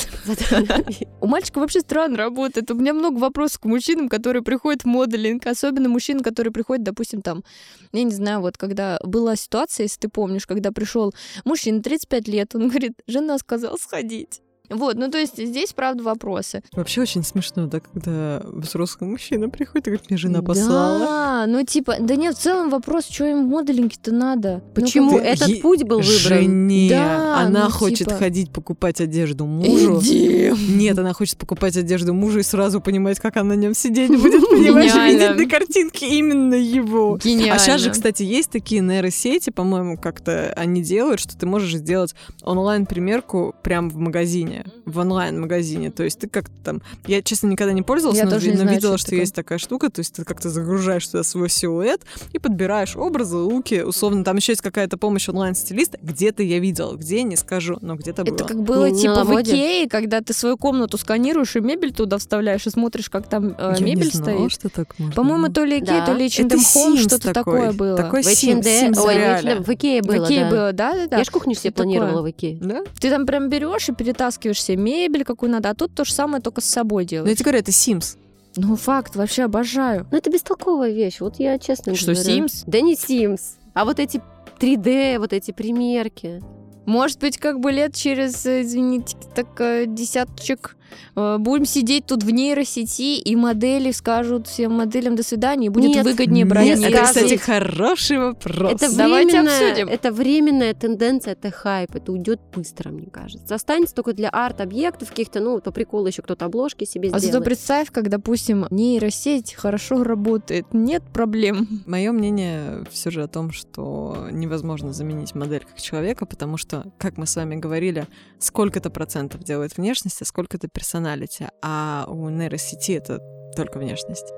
У 1.21 1.27
мальчика 1.27 1.59
вообще 1.59 1.79
странно 1.79 2.17
работает. 2.17 2.69
У 2.69 2.73
меня 2.75 2.93
много 2.93 3.19
вопросов 3.19 3.61
к 3.61 3.65
мужчинам, 3.65 4.09
которые 4.09 4.43
приходят 4.43 4.83
в 4.83 4.85
моделинг, 4.85 5.47
особенно 5.47 5.87
мужчин, 5.87 6.19
которые 6.19 6.51
приходят, 6.51 6.83
допустим, 6.83 7.21
там, 7.21 7.45
я 7.93 8.03
не 8.03 8.11
знаю, 8.11 8.41
вот 8.41 8.57
когда 8.57 8.99
была 9.01 9.37
ситуация, 9.37 9.85
если 9.85 9.99
ты 9.99 10.09
помнишь, 10.09 10.45
когда 10.45 10.73
пришел 10.73 11.13
мужчина 11.45 11.81
35 11.81 12.27
лет, 12.27 12.53
он 12.53 12.67
говорит, 12.67 13.01
жена 13.07 13.37
сказала 13.37 13.77
сходить. 13.77 14.41
Вот, 14.69 14.95
ну 14.97 15.09
то 15.09 15.17
есть 15.17 15.37
здесь, 15.37 15.73
правда, 15.73 16.03
вопросы. 16.03 16.61
Вообще 16.73 17.01
очень 17.01 17.23
смешно, 17.23 17.67
да, 17.67 17.79
когда 17.79 18.41
взрослый 18.45 19.09
мужчина 19.09 19.49
приходит 19.49 19.87
и 19.87 19.91
говорит, 19.91 20.09
мне 20.09 20.17
жена 20.17 20.41
послала. 20.41 20.99
Да, 20.99 21.45
ну 21.47 21.63
типа, 21.63 21.95
да 21.99 22.15
нет, 22.15 22.35
в 22.35 22.39
целом 22.39 22.69
вопрос, 22.69 23.05
что 23.09 23.25
им 23.25 23.47
в 23.47 23.49
моделинге-то 23.49 24.11
надо? 24.13 24.61
Ну, 24.75 24.81
Почему 24.81 25.11
бы- 25.13 25.19
этот 25.19 25.47
Е- 25.47 25.61
путь 25.61 25.83
был 25.83 25.97
выбран? 25.97 26.11
Жене. 26.11 26.89
Да, 26.89 27.39
она 27.39 27.65
ну, 27.65 27.71
хочет 27.71 27.99
типа- 27.99 28.15
ходить 28.15 28.51
покупать 28.51 29.01
одежду 29.01 29.45
мужу. 29.45 29.99
Иди. 30.01 30.51
Нет, 30.69 30.97
она 30.99 31.13
хочет 31.13 31.37
покупать 31.37 31.77
одежду 31.77 32.13
мужу 32.13 32.39
и 32.39 32.43
сразу 32.43 32.81
понимать, 32.81 33.19
как 33.19 33.37
она 33.37 33.47
на 33.47 33.53
нем 33.59 33.73
сидеть 33.73 34.09
будет, 34.09 34.41
понимаешь, 34.49 34.93
видеть 34.93 35.37
на 35.37 35.49
картинке 35.49 36.07
именно 36.17 36.55
его. 36.55 37.17
Гениально. 37.23 37.55
А 37.55 37.59
сейчас 37.59 37.81
же, 37.81 37.91
кстати, 37.91 38.23
есть 38.23 38.51
такие 38.51 38.81
нейросети, 38.81 39.49
по-моему, 39.49 39.97
как-то 39.97 40.53
они 40.55 40.81
делают, 40.81 41.19
что 41.19 41.37
ты 41.37 41.45
можешь 41.45 41.75
сделать 41.75 42.13
онлайн-примерку 42.43 43.55
прямо 43.63 43.89
в 43.89 43.95
магазине, 43.97 44.56
в 44.85 44.97
онлайн-магазине. 44.99 45.91
То 45.91 46.03
есть 46.03 46.19
ты 46.19 46.27
как-то 46.29 46.53
там... 46.63 46.81
Я, 47.05 47.21
честно, 47.21 47.47
никогда 47.47 47.73
не 47.73 47.81
пользовалась, 47.81 48.17
Я 48.17 48.25
но, 48.25 48.31
тоже 48.31 48.45
ви- 48.45 48.51
не 48.51 48.57
но 48.57 48.61
знаю, 48.63 48.75
видела, 48.77 48.97
что 48.97 49.07
что 49.07 49.15
есть 49.15 49.35
такая 49.35 49.57
штука. 49.57 49.89
То 49.89 49.99
есть 49.99 50.13
ты 50.15 50.23
как-то 50.23 50.49
загружаешь 50.49 51.07
туда 51.07 51.23
свой 51.23 51.49
силуэт 51.49 52.01
и 52.33 52.39
подбираешь 52.39 52.95
образы, 52.95 53.37
луки. 53.37 53.81
Условно, 53.81 54.23
там 54.23 54.37
еще 54.37 54.51
есть 54.53 54.61
какая-то 54.61 54.97
помощь 54.97 55.27
онлайн-стилиста. 55.29 55.97
Где-то 56.01 56.43
я 56.43 56.59
видела, 56.59 56.95
где, 56.95 57.23
не 57.23 57.35
скажу, 57.35 57.77
но 57.81 57.95
где-то 57.95 58.23
было. 58.23 58.35
Это 58.35 58.43
как 58.45 58.61
было 58.63 58.85
Не 58.85 58.91
на 58.93 58.99
типа 58.99 59.23
в? 59.23 59.41
Икее, 59.41 59.87
когда 59.89 60.21
ты 60.21 60.33
свою 60.33 60.57
комнату 60.57 60.97
сканируешь 60.97 61.55
и 61.55 61.59
мебель 61.59 61.93
туда 61.93 62.17
вставляешь 62.17 62.65
и 62.67 62.69
смотришь, 62.69 63.09
как 63.09 63.27
там 63.29 63.55
э, 63.57 63.73
Я 63.77 63.83
не 63.85 63.95
мебель 63.95 64.11
знала, 64.11 64.37
стоит. 64.37 64.51
что 64.51 64.69
так 64.69 64.97
можно. 64.99 65.13
По-моему, 65.15 65.49
то 65.49 65.63
ли 65.63 65.79
Икея, 65.79 65.99
Да. 65.99 66.05
то 66.07 66.13
ли 66.13 66.25
Это 66.27 66.55
H&M 66.55 66.59
Home, 66.59 66.97
что-то 66.97 67.33
такой. 67.33 67.33
такое 67.33 67.71
было. 67.73 67.97
Такой 67.97 68.21
В 68.23 68.27
H&M, 68.27 68.57
ой, 68.57 68.93
в 68.93 68.93
в. 68.93 69.07
H&M, 69.07 69.63
в 69.63 69.69
Икее 69.73 70.01
в 70.01 70.05
было, 70.05 70.25
Икее 70.25 70.43
да. 70.45 70.49
было, 70.49 70.73
да, 70.73 70.93
да, 70.93 71.07
да. 71.07 71.17
Я 71.17 71.23
ж 71.23 71.29
кухню 71.29 71.53
себе 71.55 71.71
планировала 71.71 72.21
в 72.21 72.29
Икее. 72.29 72.57
Да? 72.61 72.83
Ты 72.99 73.09
там 73.09 73.25
прям 73.25 73.49
берешь 73.49 73.89
и 73.89 73.93
перетаскиваешь 73.93 74.46
себе 74.53 74.77
мебель, 74.77 75.23
какую 75.23 75.51
надо, 75.51 75.69
а 75.69 75.73
тут 75.75 75.93
то 75.93 76.05
же 76.05 76.13
самое, 76.13 76.41
только 76.41 76.61
с 76.61 76.65
собой 76.65 77.03
Но 77.03 77.05
я 77.05 77.07
делаешь. 77.09 77.37
тебе 77.37 77.43
говорю, 77.45 77.59
это 77.59 77.71
Sims. 77.71 78.17
Ну, 78.55 78.75
факт, 78.75 79.15
вообще 79.15 79.43
обожаю. 79.43 80.07
Ну, 80.11 80.17
это 80.17 80.29
бестолковая 80.31 80.91
вещь, 80.91 81.19
вот 81.19 81.39
я 81.39 81.59
честно 81.59 81.93
Что, 81.95 82.13
говорю. 82.13 82.45
Sims? 82.45 82.63
Да 82.65 82.81
не 82.81 82.95
Sims, 82.95 83.41
а 83.73 83.85
вот 83.85 83.99
эти 83.99 84.21
3D, 84.59 85.19
вот 85.19 85.33
эти 85.33 85.51
примерки. 85.51 86.41
Может 86.85 87.19
быть, 87.19 87.37
как 87.37 87.59
бы 87.59 87.71
лет 87.71 87.93
через, 87.93 88.45
э, 88.45 88.61
извините, 88.61 89.17
так 89.35 89.59
э, 89.59 89.85
десяточек 89.87 90.76
будем 91.15 91.65
сидеть 91.65 92.05
тут 92.05 92.23
в 92.23 92.29
нейросети, 92.29 93.17
и 93.19 93.35
модели 93.35 93.91
скажут 93.91 94.47
всем 94.47 94.73
моделям 94.73 95.15
до 95.15 95.23
свидания, 95.23 95.67
и 95.67 95.69
будет 95.69 95.95
Нет. 95.95 96.05
выгоднее 96.05 96.43
Нет, 96.43 96.49
брать 96.49 96.67
это, 96.69 96.79
нейросеть. 96.79 97.07
кстати, 97.07 97.35
хороший 97.37 98.17
вопрос. 98.19 98.73
Это 98.73 98.95
Давайте 98.95 99.31
временная, 99.41 99.69
обсудим. 99.71 99.87
это 99.87 100.11
временная 100.11 100.73
тенденция, 100.73 101.33
это 101.33 101.51
хайп, 101.51 101.95
это 101.95 102.11
уйдет 102.11 102.39
быстро, 102.53 102.89
мне 102.89 103.07
кажется. 103.07 103.55
Останется 103.55 103.95
только 103.95 104.13
для 104.13 104.29
арт-объектов 104.29 105.09
каких-то, 105.09 105.39
ну, 105.39 105.59
по 105.59 105.71
приколу 105.71 106.07
еще 106.07 106.21
кто-то 106.21 106.45
обложки 106.45 106.83
себе 106.85 107.09
А 107.09 107.13
зато 107.13 107.27
сделает. 107.27 107.45
представь, 107.45 107.91
как, 107.91 108.09
допустим, 108.09 108.65
нейросеть 108.69 109.53
хорошо 109.53 110.03
работает, 110.03 110.73
нет 110.73 111.03
проблем. 111.13 111.81
Мое 111.85 112.11
мнение 112.11 112.83
все 112.91 113.11
же 113.11 113.23
о 113.23 113.27
том, 113.27 113.51
что 113.51 114.27
невозможно 114.31 114.93
заменить 114.93 115.35
модель 115.35 115.65
как 115.67 115.81
человека, 115.81 116.25
потому 116.25 116.57
что, 116.57 116.91
как 116.97 117.17
мы 117.17 117.25
с 117.25 117.35
вами 117.35 117.55
говорили, 117.55 118.05
сколько-то 118.39 118.89
процентов 118.89 119.43
делает 119.43 119.77
внешность, 119.77 120.21
а 120.21 120.25
сколько-то 120.25 120.67
персоналити, 120.77 121.47
а 121.61 122.05
у 122.07 122.29
нейросети 122.29 122.91
это 122.91 123.19
только 123.55 123.79
внешность. 123.79 124.33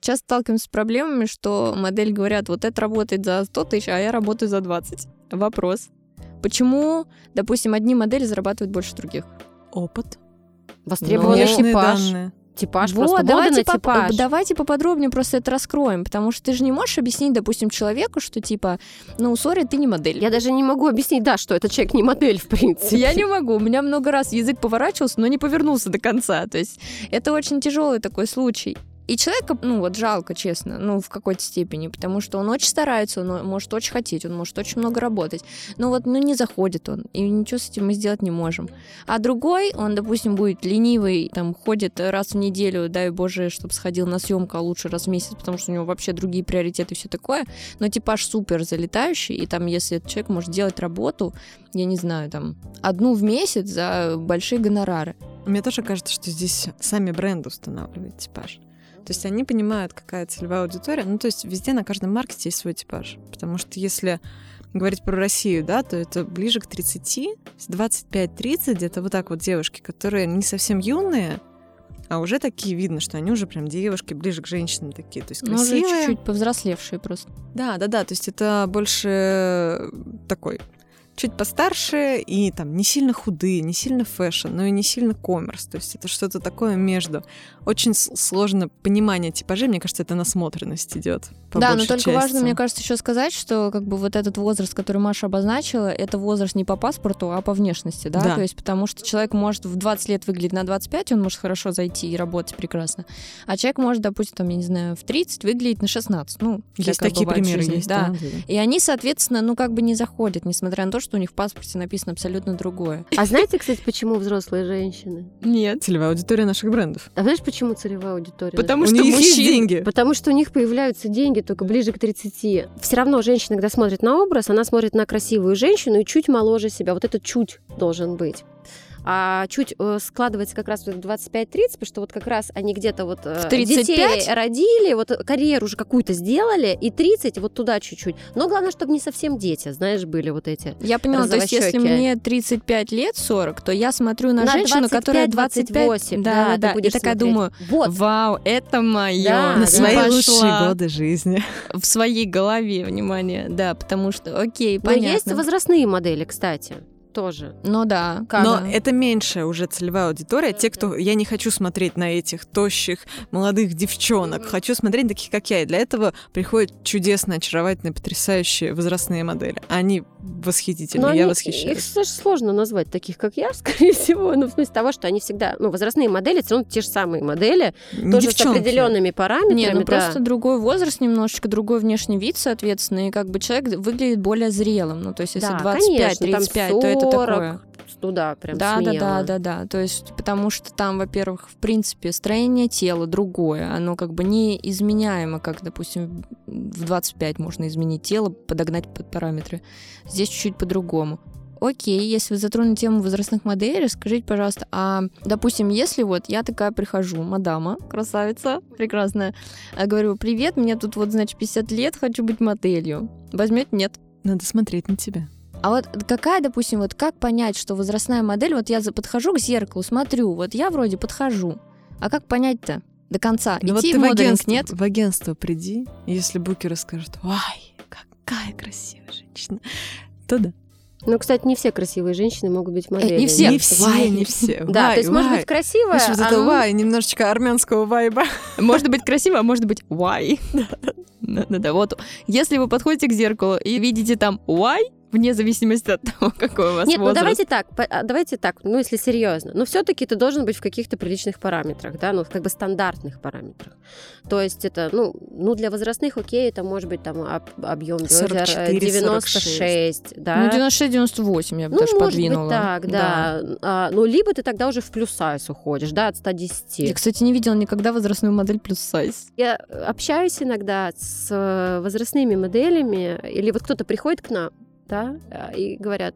Сейчас 0.00 0.18
сталкиваемся 0.18 0.64
с 0.64 0.68
проблемами, 0.68 1.24
что 1.24 1.74
модель 1.76 2.12
говорят, 2.12 2.48
вот 2.48 2.64
это 2.64 2.80
работает 2.80 3.24
за 3.24 3.44
100 3.44 3.64
тысяч, 3.64 3.88
а 3.88 3.98
я 3.98 4.12
работаю 4.12 4.50
за 4.50 4.60
20. 4.60 5.08
Вопрос. 5.30 5.88
Почему, 6.42 7.06
допустим, 7.34 7.72
одни 7.72 7.94
модели 7.94 8.26
зарабатывают 8.26 8.70
больше 8.70 8.94
других? 8.94 9.24
Опыт. 9.72 10.18
Востребованный 10.84 11.46
типаж. 11.46 12.00
данные. 12.00 12.32
Типаж, 12.54 12.92
Вот, 12.92 12.98
просто 13.00 13.16
мода 13.16 13.28
давайте, 13.28 13.56
на 13.56 13.64
поп- 13.64 13.74
типаж. 13.74 14.16
давайте 14.16 14.54
поподробнее 14.54 15.08
просто 15.10 15.38
это 15.38 15.50
раскроем, 15.50 16.04
потому 16.04 16.32
что 16.32 16.44
ты 16.44 16.52
же 16.52 16.62
не 16.64 16.70
можешь 16.72 16.98
объяснить, 16.98 17.32
допустим, 17.32 17.70
человеку, 17.70 18.20
что 18.20 18.40
типа, 18.40 18.78
ну, 19.18 19.34
сори, 19.36 19.64
ты 19.64 19.78
не 19.78 19.86
модель. 19.86 20.18
Я 20.18 20.30
даже 20.30 20.52
не 20.52 20.62
могу 20.62 20.86
объяснить, 20.86 21.22
да, 21.22 21.38
что 21.38 21.54
этот 21.54 21.70
человек 21.72 21.94
не 21.94 22.02
модель, 22.02 22.38
в 22.38 22.46
принципе. 22.48 22.96
Я 22.98 23.14
не 23.14 23.24
могу. 23.24 23.54
У 23.54 23.60
меня 23.60 23.80
много 23.80 24.10
раз 24.10 24.32
язык 24.32 24.60
поворачивался, 24.60 25.18
но 25.20 25.26
не 25.28 25.38
повернулся 25.38 25.88
до 25.88 25.98
конца. 25.98 26.46
То 26.46 26.58
есть 26.58 26.78
это 27.10 27.32
очень 27.32 27.60
тяжелый 27.60 28.00
такой 28.00 28.26
случай. 28.26 28.76
И 29.08 29.16
человека, 29.16 29.58
ну 29.62 29.80
вот 29.80 29.96
жалко, 29.96 30.34
честно, 30.34 30.78
ну 30.78 31.00
в 31.00 31.08
какой-то 31.08 31.42
степени, 31.42 31.88
потому 31.88 32.20
что 32.20 32.38
он 32.38 32.48
очень 32.48 32.68
старается, 32.68 33.20
он 33.22 33.44
может 33.44 33.74
очень 33.74 33.92
хотеть, 33.92 34.24
он 34.24 34.34
может 34.34 34.56
очень 34.58 34.78
много 34.78 35.00
работать, 35.00 35.44
но 35.76 35.88
вот, 35.88 36.06
ну 36.06 36.18
не 36.18 36.34
заходит 36.34 36.88
он, 36.88 37.04
и 37.12 37.20
ничего 37.28 37.58
с 37.58 37.68
этим 37.68 37.86
мы 37.86 37.94
сделать 37.94 38.22
не 38.22 38.30
можем. 38.30 38.68
А 39.06 39.18
другой, 39.18 39.72
он, 39.74 39.94
допустим, 39.94 40.36
будет 40.36 40.64
ленивый, 40.64 41.30
там 41.34 41.52
ходит 41.52 41.98
раз 41.98 42.28
в 42.28 42.36
неделю, 42.36 42.88
дай 42.88 43.10
боже, 43.10 43.50
чтобы 43.50 43.74
сходил 43.74 44.06
на 44.06 44.18
съемку, 44.18 44.56
а 44.56 44.60
лучше 44.60 44.88
раз 44.88 45.06
в 45.06 45.10
месяц, 45.10 45.34
потому 45.34 45.58
что 45.58 45.72
у 45.72 45.74
него 45.74 45.84
вообще 45.84 46.12
другие 46.12 46.44
приоритеты 46.44 46.94
все 46.94 47.08
такое, 47.08 47.44
но 47.80 47.88
типаж 47.88 48.24
супер 48.24 48.62
залетающий, 48.62 49.34
и 49.34 49.46
там, 49.46 49.66
если 49.66 49.96
этот 49.96 50.10
человек 50.10 50.28
может 50.28 50.50
делать 50.50 50.78
работу, 50.78 51.34
я 51.74 51.84
не 51.84 51.96
знаю, 51.96 52.30
там, 52.30 52.56
одну 52.82 53.14
в 53.14 53.22
месяц 53.22 53.66
за 53.68 54.14
большие 54.16 54.60
гонорары. 54.60 55.16
Мне 55.44 55.60
тоже 55.60 55.82
кажется, 55.82 56.14
что 56.14 56.30
здесь 56.30 56.68
сами 56.78 57.10
бренды 57.10 57.48
устанавливают 57.48 58.18
типаж. 58.18 58.60
То 59.04 59.10
есть 59.10 59.26
они 59.26 59.44
понимают, 59.44 59.92
какая 59.92 60.26
целевая 60.26 60.62
аудитория. 60.62 61.04
Ну, 61.04 61.18
то 61.18 61.26
есть 61.26 61.44
везде 61.44 61.72
на 61.72 61.84
каждом 61.84 62.12
маркете 62.12 62.48
есть 62.48 62.58
свой 62.58 62.74
типаж. 62.74 63.18
Потому 63.30 63.58
что 63.58 63.80
если 63.80 64.20
говорить 64.72 65.04
про 65.04 65.16
Россию, 65.16 65.64
да, 65.64 65.82
то 65.82 65.96
это 65.96 66.24
ближе 66.24 66.60
к 66.60 66.66
30, 66.66 67.36
25-30, 67.68 68.74
где-то 68.74 69.02
вот 69.02 69.12
так 69.12 69.30
вот 69.30 69.40
девушки, 69.40 69.80
которые 69.80 70.26
не 70.26 70.42
совсем 70.42 70.78
юные, 70.78 71.40
а 72.08 72.18
уже 72.18 72.38
такие 72.38 72.74
видно, 72.74 73.00
что 73.00 73.16
они 73.16 73.30
уже 73.30 73.46
прям 73.46 73.68
девушки, 73.68 74.14
ближе 74.14 74.42
к 74.42 74.46
женщинам 74.46 74.92
такие, 74.92 75.24
то 75.24 75.32
есть 75.32 75.42
Ну, 75.42 75.54
уже 75.54 75.66
красивые. 75.80 76.06
чуть-чуть 76.06 76.24
повзрослевшие 76.24 76.98
просто. 76.98 77.30
Да, 77.54 77.76
да, 77.78 77.86
да, 77.86 78.04
то 78.04 78.12
есть 78.12 78.28
это 78.28 78.66
больше 78.68 79.90
такой 80.28 80.60
чуть 81.22 81.36
постарше 81.36 82.18
и 82.18 82.50
там 82.50 82.76
не 82.76 82.82
сильно 82.82 83.12
худые, 83.12 83.60
не 83.60 83.72
сильно 83.72 84.04
fashion, 84.04 84.48
но 84.48 84.64
и 84.64 84.72
не 84.72 84.82
сильно 84.82 85.14
commerce. 85.14 85.66
То 85.66 85.76
есть 85.76 85.94
это 85.94 86.08
что-то 86.08 86.40
такое 86.40 86.74
между. 86.74 87.22
Очень 87.64 87.94
сложно 87.94 88.68
понимание 88.68 89.30
типажей, 89.30 89.68
мне 89.68 89.78
кажется, 89.78 90.02
это 90.02 90.16
насмотренность 90.16 90.96
идет. 90.96 91.30
да, 91.52 91.76
но 91.76 91.86
только 91.86 92.02
части. 92.02 92.10
важно, 92.10 92.40
мне 92.40 92.56
кажется, 92.56 92.82
еще 92.82 92.96
сказать, 92.96 93.32
что 93.32 93.70
как 93.70 93.84
бы 93.84 93.96
вот 93.96 94.16
этот 94.16 94.36
возраст, 94.36 94.74
который 94.74 94.98
Маша 94.98 95.26
обозначила, 95.26 95.86
это 95.86 96.18
возраст 96.18 96.56
не 96.56 96.64
по 96.64 96.74
паспорту, 96.74 97.30
а 97.30 97.40
по 97.40 97.54
внешности, 97.54 98.08
да? 98.08 98.20
Да. 98.20 98.34
То 98.34 98.42
есть 98.42 98.56
потому 98.56 98.88
что 98.88 99.04
человек 99.04 99.32
может 99.32 99.64
в 99.64 99.76
20 99.76 100.08
лет 100.08 100.26
выглядеть 100.26 100.52
на 100.52 100.64
25, 100.64 101.12
он 101.12 101.22
может 101.22 101.38
хорошо 101.38 101.70
зайти 101.70 102.10
и 102.10 102.16
работать 102.16 102.56
прекрасно. 102.56 103.04
А 103.46 103.56
человек 103.56 103.78
может, 103.78 104.02
допустим, 104.02 104.34
там, 104.38 104.48
я 104.48 104.56
не 104.56 104.64
знаю, 104.64 104.96
в 104.96 105.04
30 105.04 105.44
выглядеть 105.44 105.82
на 105.82 105.86
16. 105.86 106.42
Ну, 106.42 106.62
Есть 106.76 106.98
такие 106.98 107.28
примеры, 107.28 107.62
жизни, 107.62 107.76
есть, 107.76 107.88
да. 107.88 108.08
да. 108.08 108.26
И 108.48 108.56
они, 108.56 108.80
соответственно, 108.80 109.40
ну 109.40 109.54
как 109.54 109.72
бы 109.72 109.82
не 109.82 109.94
заходят, 109.94 110.44
несмотря 110.44 110.84
на 110.84 110.90
то, 110.90 110.98
что 110.98 111.11
у 111.16 111.20
них 111.20 111.30
в 111.30 111.34
паспорте 111.34 111.78
написано 111.78 112.12
абсолютно 112.12 112.54
другое. 112.54 113.04
А 113.16 113.26
знаете, 113.26 113.58
кстати, 113.58 113.80
почему 113.84 114.16
взрослые 114.16 114.64
женщины? 114.64 115.30
Нет. 115.42 115.82
Целевая 115.84 116.10
аудитория 116.10 116.44
наших 116.44 116.70
брендов. 116.70 117.10
А 117.14 117.22
знаешь, 117.22 117.40
почему 117.40 117.74
целевая 117.74 118.14
аудитория? 118.14 118.56
Потому 118.56 118.84
У 118.84 118.86
что 118.86 118.96
них 118.96 119.04
есть 119.16 119.36
мужчин- 119.36 119.44
деньги. 119.44 119.80
Потому 119.84 120.14
что 120.14 120.30
у 120.30 120.34
них 120.34 120.50
появляются 120.52 121.08
деньги 121.08 121.40
только 121.40 121.64
ближе 121.64 121.92
к 121.92 121.98
30. 121.98 122.66
Все 122.80 122.96
равно 122.96 123.22
женщина, 123.22 123.56
когда 123.56 123.68
смотрит 123.68 124.02
на 124.02 124.22
образ, 124.22 124.50
она 124.50 124.64
смотрит 124.64 124.94
на 124.94 125.06
красивую 125.06 125.54
женщину 125.56 126.00
и 126.00 126.04
чуть 126.04 126.28
моложе 126.28 126.68
себя. 126.68 126.94
Вот 126.94 127.04
этот 127.04 127.22
чуть 127.22 127.58
должен 127.78 128.16
быть. 128.16 128.44
А 129.04 129.46
чуть 129.48 129.74
э, 129.78 129.98
складывается 130.02 130.54
как 130.54 130.68
раз 130.68 130.86
в 130.86 130.88
25-30, 130.88 131.46
потому 131.72 131.86
что 131.86 132.00
вот 132.02 132.12
как 132.12 132.26
раз 132.26 132.50
они 132.54 132.72
где-то 132.74 133.04
вот 133.04 133.20
э, 133.24 133.42
В 133.46 133.48
35? 133.48 133.86
детей 133.86 134.32
родили, 134.34 134.94
вот 134.94 135.10
карьеру 135.26 135.66
уже 135.66 135.76
какую-то 135.76 136.12
сделали, 136.12 136.76
и 136.80 136.90
30 136.90 137.38
вот 137.38 137.54
туда 137.54 137.80
чуть-чуть. 137.80 138.14
Но 138.34 138.48
главное, 138.48 138.70
чтобы 138.70 138.92
не 138.92 139.00
совсем 139.00 139.38
дети, 139.38 139.70
знаешь, 139.72 140.04
были 140.04 140.30
вот 140.30 140.48
эти. 140.48 140.74
Я 140.80 140.98
поняла, 140.98 141.26
то 141.26 141.36
есть 141.36 141.52
если 141.52 141.78
мне 141.78 142.16
35 142.16 142.92
лет, 142.92 143.16
40, 143.16 143.60
то 143.60 143.72
я 143.72 143.92
смотрю 143.92 144.32
на, 144.32 144.44
На 144.44 144.52
женщину, 144.52 144.88
которая 144.88 145.26
25, 145.26 145.72
28, 145.72 146.22
да, 146.22 146.32
да, 146.32 146.56
да, 146.56 146.72
ты 146.74 146.80
да, 146.82 146.88
и 146.88 146.90
такая 146.90 147.14
думаю, 147.14 147.52
Вот. 147.68 147.90
вау, 147.90 148.38
это 148.44 148.82
мое. 148.82 149.24
Да, 149.24 149.56
На 149.56 149.66
свои 149.66 149.94
пошла 149.96 150.14
лучшие 150.14 150.68
годы 150.68 150.88
жизни. 150.88 151.42
в 151.72 151.84
своей 151.84 152.24
голове, 152.26 152.84
внимание, 152.84 153.48
да, 153.48 153.74
потому 153.74 154.12
что, 154.12 154.38
окей, 154.40 154.78
Но 154.82 154.90
есть 154.92 155.24
понятно. 155.24 155.36
возрастные 155.36 155.86
модели, 155.86 156.24
кстати, 156.24 156.76
тоже. 157.12 157.54
Ну 157.62 157.84
да, 157.84 158.24
Как? 158.28 158.44
Но 158.44 158.58
да. 158.60 158.68
это 158.68 158.92
меньшая 158.92 159.44
уже 159.46 159.66
целевая 159.66 160.08
аудитория. 160.08 160.52
Те, 160.52 160.70
кто... 160.70 160.96
Я 160.96 161.14
не 161.14 161.24
хочу 161.24 161.50
смотреть 161.50 161.96
на 161.96 162.10
этих 162.18 162.44
тощих 162.46 163.00
молодых 163.30 163.74
девчонок. 163.74 164.44
Хочу 164.46 164.74
смотреть 164.74 165.04
на 165.04 165.08
таких, 165.10 165.30
как 165.30 165.48
я. 165.50 165.62
И 165.62 165.66
для 165.66 165.78
этого 165.78 166.12
приходят 166.32 166.72
чудесные, 166.84 167.36
очаровательные, 167.38 167.92
потрясающие 167.92 168.74
возрастные 168.74 169.24
модели. 169.24 169.56
Они 169.68 170.02
восхитительные. 170.20 171.06
Но 171.08 171.12
я 171.12 171.22
они- 171.24 171.30
восхищаюсь. 171.30 171.78
Их 171.88 171.94
даже 171.94 172.10
сложно 172.10 172.52
назвать 172.52 172.90
таких, 172.90 173.16
как 173.18 173.36
я, 173.36 173.52
скорее 173.54 173.92
всего. 173.92 174.34
Ну, 174.34 174.46
в 174.46 174.50
смысле 174.52 174.72
того, 174.72 174.92
что 174.92 175.06
они 175.06 175.20
всегда... 175.20 175.56
Ну, 175.58 175.70
возрастные 175.70 176.08
модели, 176.08 176.40
все 176.42 176.54
равно 176.56 176.68
те 176.68 176.80
же 176.80 176.88
самые 176.88 177.22
модели, 177.22 177.74
Не 177.92 178.12
тоже 178.12 178.28
девчонки. 178.28 178.58
с 178.58 178.60
определенными 178.60 179.10
параметрами. 179.10 179.52
Не, 179.60 179.70
ну 179.70 179.80
да. 179.80 179.86
просто 179.86 180.20
другой 180.20 180.58
возраст 180.58 181.00
немножечко, 181.00 181.48
другой 181.48 181.80
внешний 181.80 182.18
вид, 182.18 182.36
соответственно, 182.36 183.08
и 183.08 183.10
как 183.10 183.30
бы 183.30 183.40
человек 183.40 183.78
выглядит 183.78 184.20
более 184.20 184.50
зрелым. 184.50 185.02
Ну, 185.02 185.12
то 185.14 185.22
есть, 185.22 185.34
если 185.34 185.48
Да, 185.48 185.58
25-35, 185.58 185.98
конечно, 185.98 186.26
там 186.70 186.80
то 186.80 186.86
это 186.86 187.01
40, 187.10 187.26
такое. 187.26 187.60
Туда 188.00 188.34
прям 188.34 188.58
Да, 188.58 188.76
да, 188.78 188.82
смело. 188.82 188.98
да, 188.98 189.22
да, 189.22 189.38
да. 189.38 189.66
То 189.66 189.80
есть, 189.80 190.12
потому 190.16 190.50
что 190.50 190.72
там, 190.72 190.98
во-первых, 190.98 191.48
в 191.48 191.56
принципе, 191.56 192.10
строение 192.10 192.66
тела 192.66 193.06
другое. 193.06 193.72
Оно 193.72 193.94
как 193.94 194.12
бы 194.12 194.24
не 194.24 194.58
изменяемо, 194.60 195.38
как, 195.38 195.62
допустим, 195.62 196.24
в 196.46 196.84
25 196.84 197.38
можно 197.38 197.68
изменить 197.68 198.02
тело, 198.02 198.30
подогнать 198.30 198.92
под 198.92 199.10
параметры. 199.10 199.62
Здесь 200.04 200.30
чуть-чуть 200.30 200.56
по-другому. 200.56 201.20
Окей, 201.60 202.00
если 202.08 202.34
вы 202.34 202.40
затронули 202.40 202.74
тему 202.74 203.02
возрастных 203.02 203.44
моделей, 203.44 203.86
скажите, 203.86 204.24
пожалуйста, 204.24 204.66
а, 204.72 205.02
допустим, 205.24 205.68
если 205.68 206.02
вот 206.02 206.24
я 206.26 206.42
такая 206.42 206.72
прихожу, 206.72 207.22
мадама, 207.22 207.76
красавица, 207.88 208.62
прекрасная, 208.76 209.32
а 209.78 209.86
говорю, 209.86 210.16
привет, 210.16 210.56
мне 210.56 210.74
тут 210.74 210.96
вот, 210.96 211.12
значит, 211.12 211.38
50 211.38 211.70
лет, 211.70 211.94
хочу 211.94 212.24
быть 212.24 212.40
моделью. 212.40 213.08
Возьмете? 213.32 213.68
Нет. 213.70 213.92
Надо 214.24 214.44
смотреть 214.44 214.88
на 214.88 214.96
тебя. 214.96 215.28
А 215.62 215.70
вот 215.70 215.86
какая, 216.08 216.40
допустим, 216.40 216.80
вот 216.80 216.94
как 216.94 217.14
понять, 217.14 217.56
что 217.56 217.74
возрастная 217.76 218.22
модель, 218.22 218.54
вот 218.54 218.68
я 218.68 218.80
за- 218.80 218.92
подхожу 218.92 219.32
к 219.32 219.38
зеркалу, 219.38 219.82
смотрю, 219.84 220.32
вот 220.34 220.54
я 220.54 220.70
вроде 220.70 220.96
подхожу, 220.96 221.58
а 222.00 222.10
как 222.10 222.26
понять-то 222.26 222.82
до 223.10 223.18
конца? 223.20 223.58
Ну 223.62 223.74
вот 223.74 223.80
Идти 223.84 223.92
ты 223.92 223.98
в 223.98 224.02
в 224.02 224.04
моделинг, 224.04 224.20
агентство, 224.20 224.50
нет? 224.50 224.70
в 224.70 224.82
агентство 224.82 225.34
приди, 225.34 225.86
если 226.06 226.38
букеры 226.40 226.74
скажут, 226.74 227.10
ай, 227.22 227.74
какая 227.88 228.52
красивая 228.54 229.12
женщина, 229.12 229.60
то 230.26 230.38
да. 230.38 230.52
Ну, 231.04 231.18
кстати, 231.18 231.44
не 231.46 231.56
все 231.56 231.72
красивые 231.72 232.14
женщины 232.14 232.48
могут 232.48 232.74
быть 232.74 232.88
моделями. 232.90 233.16
Э, 233.16 233.20
не 233.20 233.26
все. 233.26 233.48
Не 233.50 233.58
все, 233.58 233.84
Вай. 233.84 234.08
не 234.08 234.24
все. 234.24 234.64
Да, 234.68 234.86
Вай, 234.86 234.94
то 234.94 235.00
есть, 235.00 235.10
может 235.10 235.30
вай. 235.30 235.38
быть, 235.38 235.46
красивая, 235.46 235.98
Знаешь, 235.98 236.16
вот 236.16 236.24
а 236.24 236.28
это 236.28 236.36
ну, 236.38 236.46
вай, 236.46 236.72
немножечко 236.72 237.28
армянского 237.30 237.86
вайба. 237.86 238.22
Может 238.56 238.88
быть 238.88 239.02
красиво, 239.04 239.40
а 239.40 239.42
может 239.42 239.64
быть 239.64 239.82
why. 239.90 240.38
Да-да-да, 241.20 241.72
вот. 241.72 241.98
Если 242.28 242.56
вы 242.56 242.68
подходите 242.68 243.08
к 243.08 243.12
зеркалу 243.12 243.56
и 243.56 243.80
видите 243.80 244.14
там 244.14 244.40
why, 244.46 244.78
вне 245.12 245.34
зависимости 245.34 245.90
от 245.90 246.00
того, 246.02 246.32
какой 246.38 246.70
у 246.72 246.74
вас 246.74 246.88
Нет, 246.88 246.98
ну 246.98 247.04
возраст. 247.04 247.20
давайте 247.20 247.44
так, 247.44 247.66
а, 247.76 248.02
давайте 248.02 248.36
так, 248.36 248.56
ну 248.64 248.78
если 248.78 248.96
серьезно, 248.96 249.52
но 249.54 249.64
все-таки 249.64 250.06
ты 250.06 250.16
должен 250.16 250.44
быть 250.44 250.56
в 250.56 250.60
каких-то 250.60 250.96
приличных 250.96 251.38
параметрах, 251.38 251.98
да, 251.98 252.12
ну 252.12 252.24
как 252.24 252.42
бы 252.42 252.48
стандартных 252.48 253.20
параметрах. 253.20 253.74
То 254.28 254.40
есть 254.40 254.64
это, 254.64 254.88
ну, 254.92 255.14
ну 255.30 255.54
для 255.54 255.70
возрастных, 255.70 256.16
окей, 256.16 256.48
это 256.48 256.62
может 256.64 256.88
быть 256.88 257.02
там 257.02 257.22
об- 257.22 257.64
объем 257.64 257.98
бедер 257.98 258.10
44, 258.46 258.78
96, 258.80 260.14
да. 260.16 260.36
Ну, 260.52 260.66
96-98 260.66 261.60
я 261.60 261.68
бы 261.68 261.74
Ну, 261.74 261.80
даже 261.80 261.92
может 261.94 262.10
подвинула. 262.14 262.42
быть 262.48 262.50
так, 262.56 262.86
да. 262.90 263.42
А, 263.62 263.90
ну, 263.92 264.04
либо 264.04 264.32
ты 264.32 264.42
тогда 264.42 264.68
уже 264.68 264.80
в 264.80 264.90
плюс 264.90 265.10
сайз 265.10 265.50
уходишь, 265.50 265.90
да, 265.90 266.08
от 266.08 266.16
110. 266.16 266.78
Я, 266.78 266.94
кстати, 266.94 267.22
не 267.22 267.32
видела 267.32 267.54
никогда 267.54 267.92
возрастную 267.92 268.32
модель 268.32 268.58
плюс 268.60 268.78
сайз. 268.78 269.28
Я 269.36 269.56
общаюсь 269.56 270.42
иногда 270.42 270.90
с 270.96 271.28
э, 271.30 271.80
возрастными 271.82 272.36
моделями, 272.36 273.18
или 273.28 273.50
вот 273.50 273.62
кто-то 273.62 273.84
приходит 273.84 274.22
к 274.22 274.30
нам, 274.30 274.50
да, 274.92 275.16
э, 275.30 275.56
и 275.56 275.76
говорят, 275.78 276.14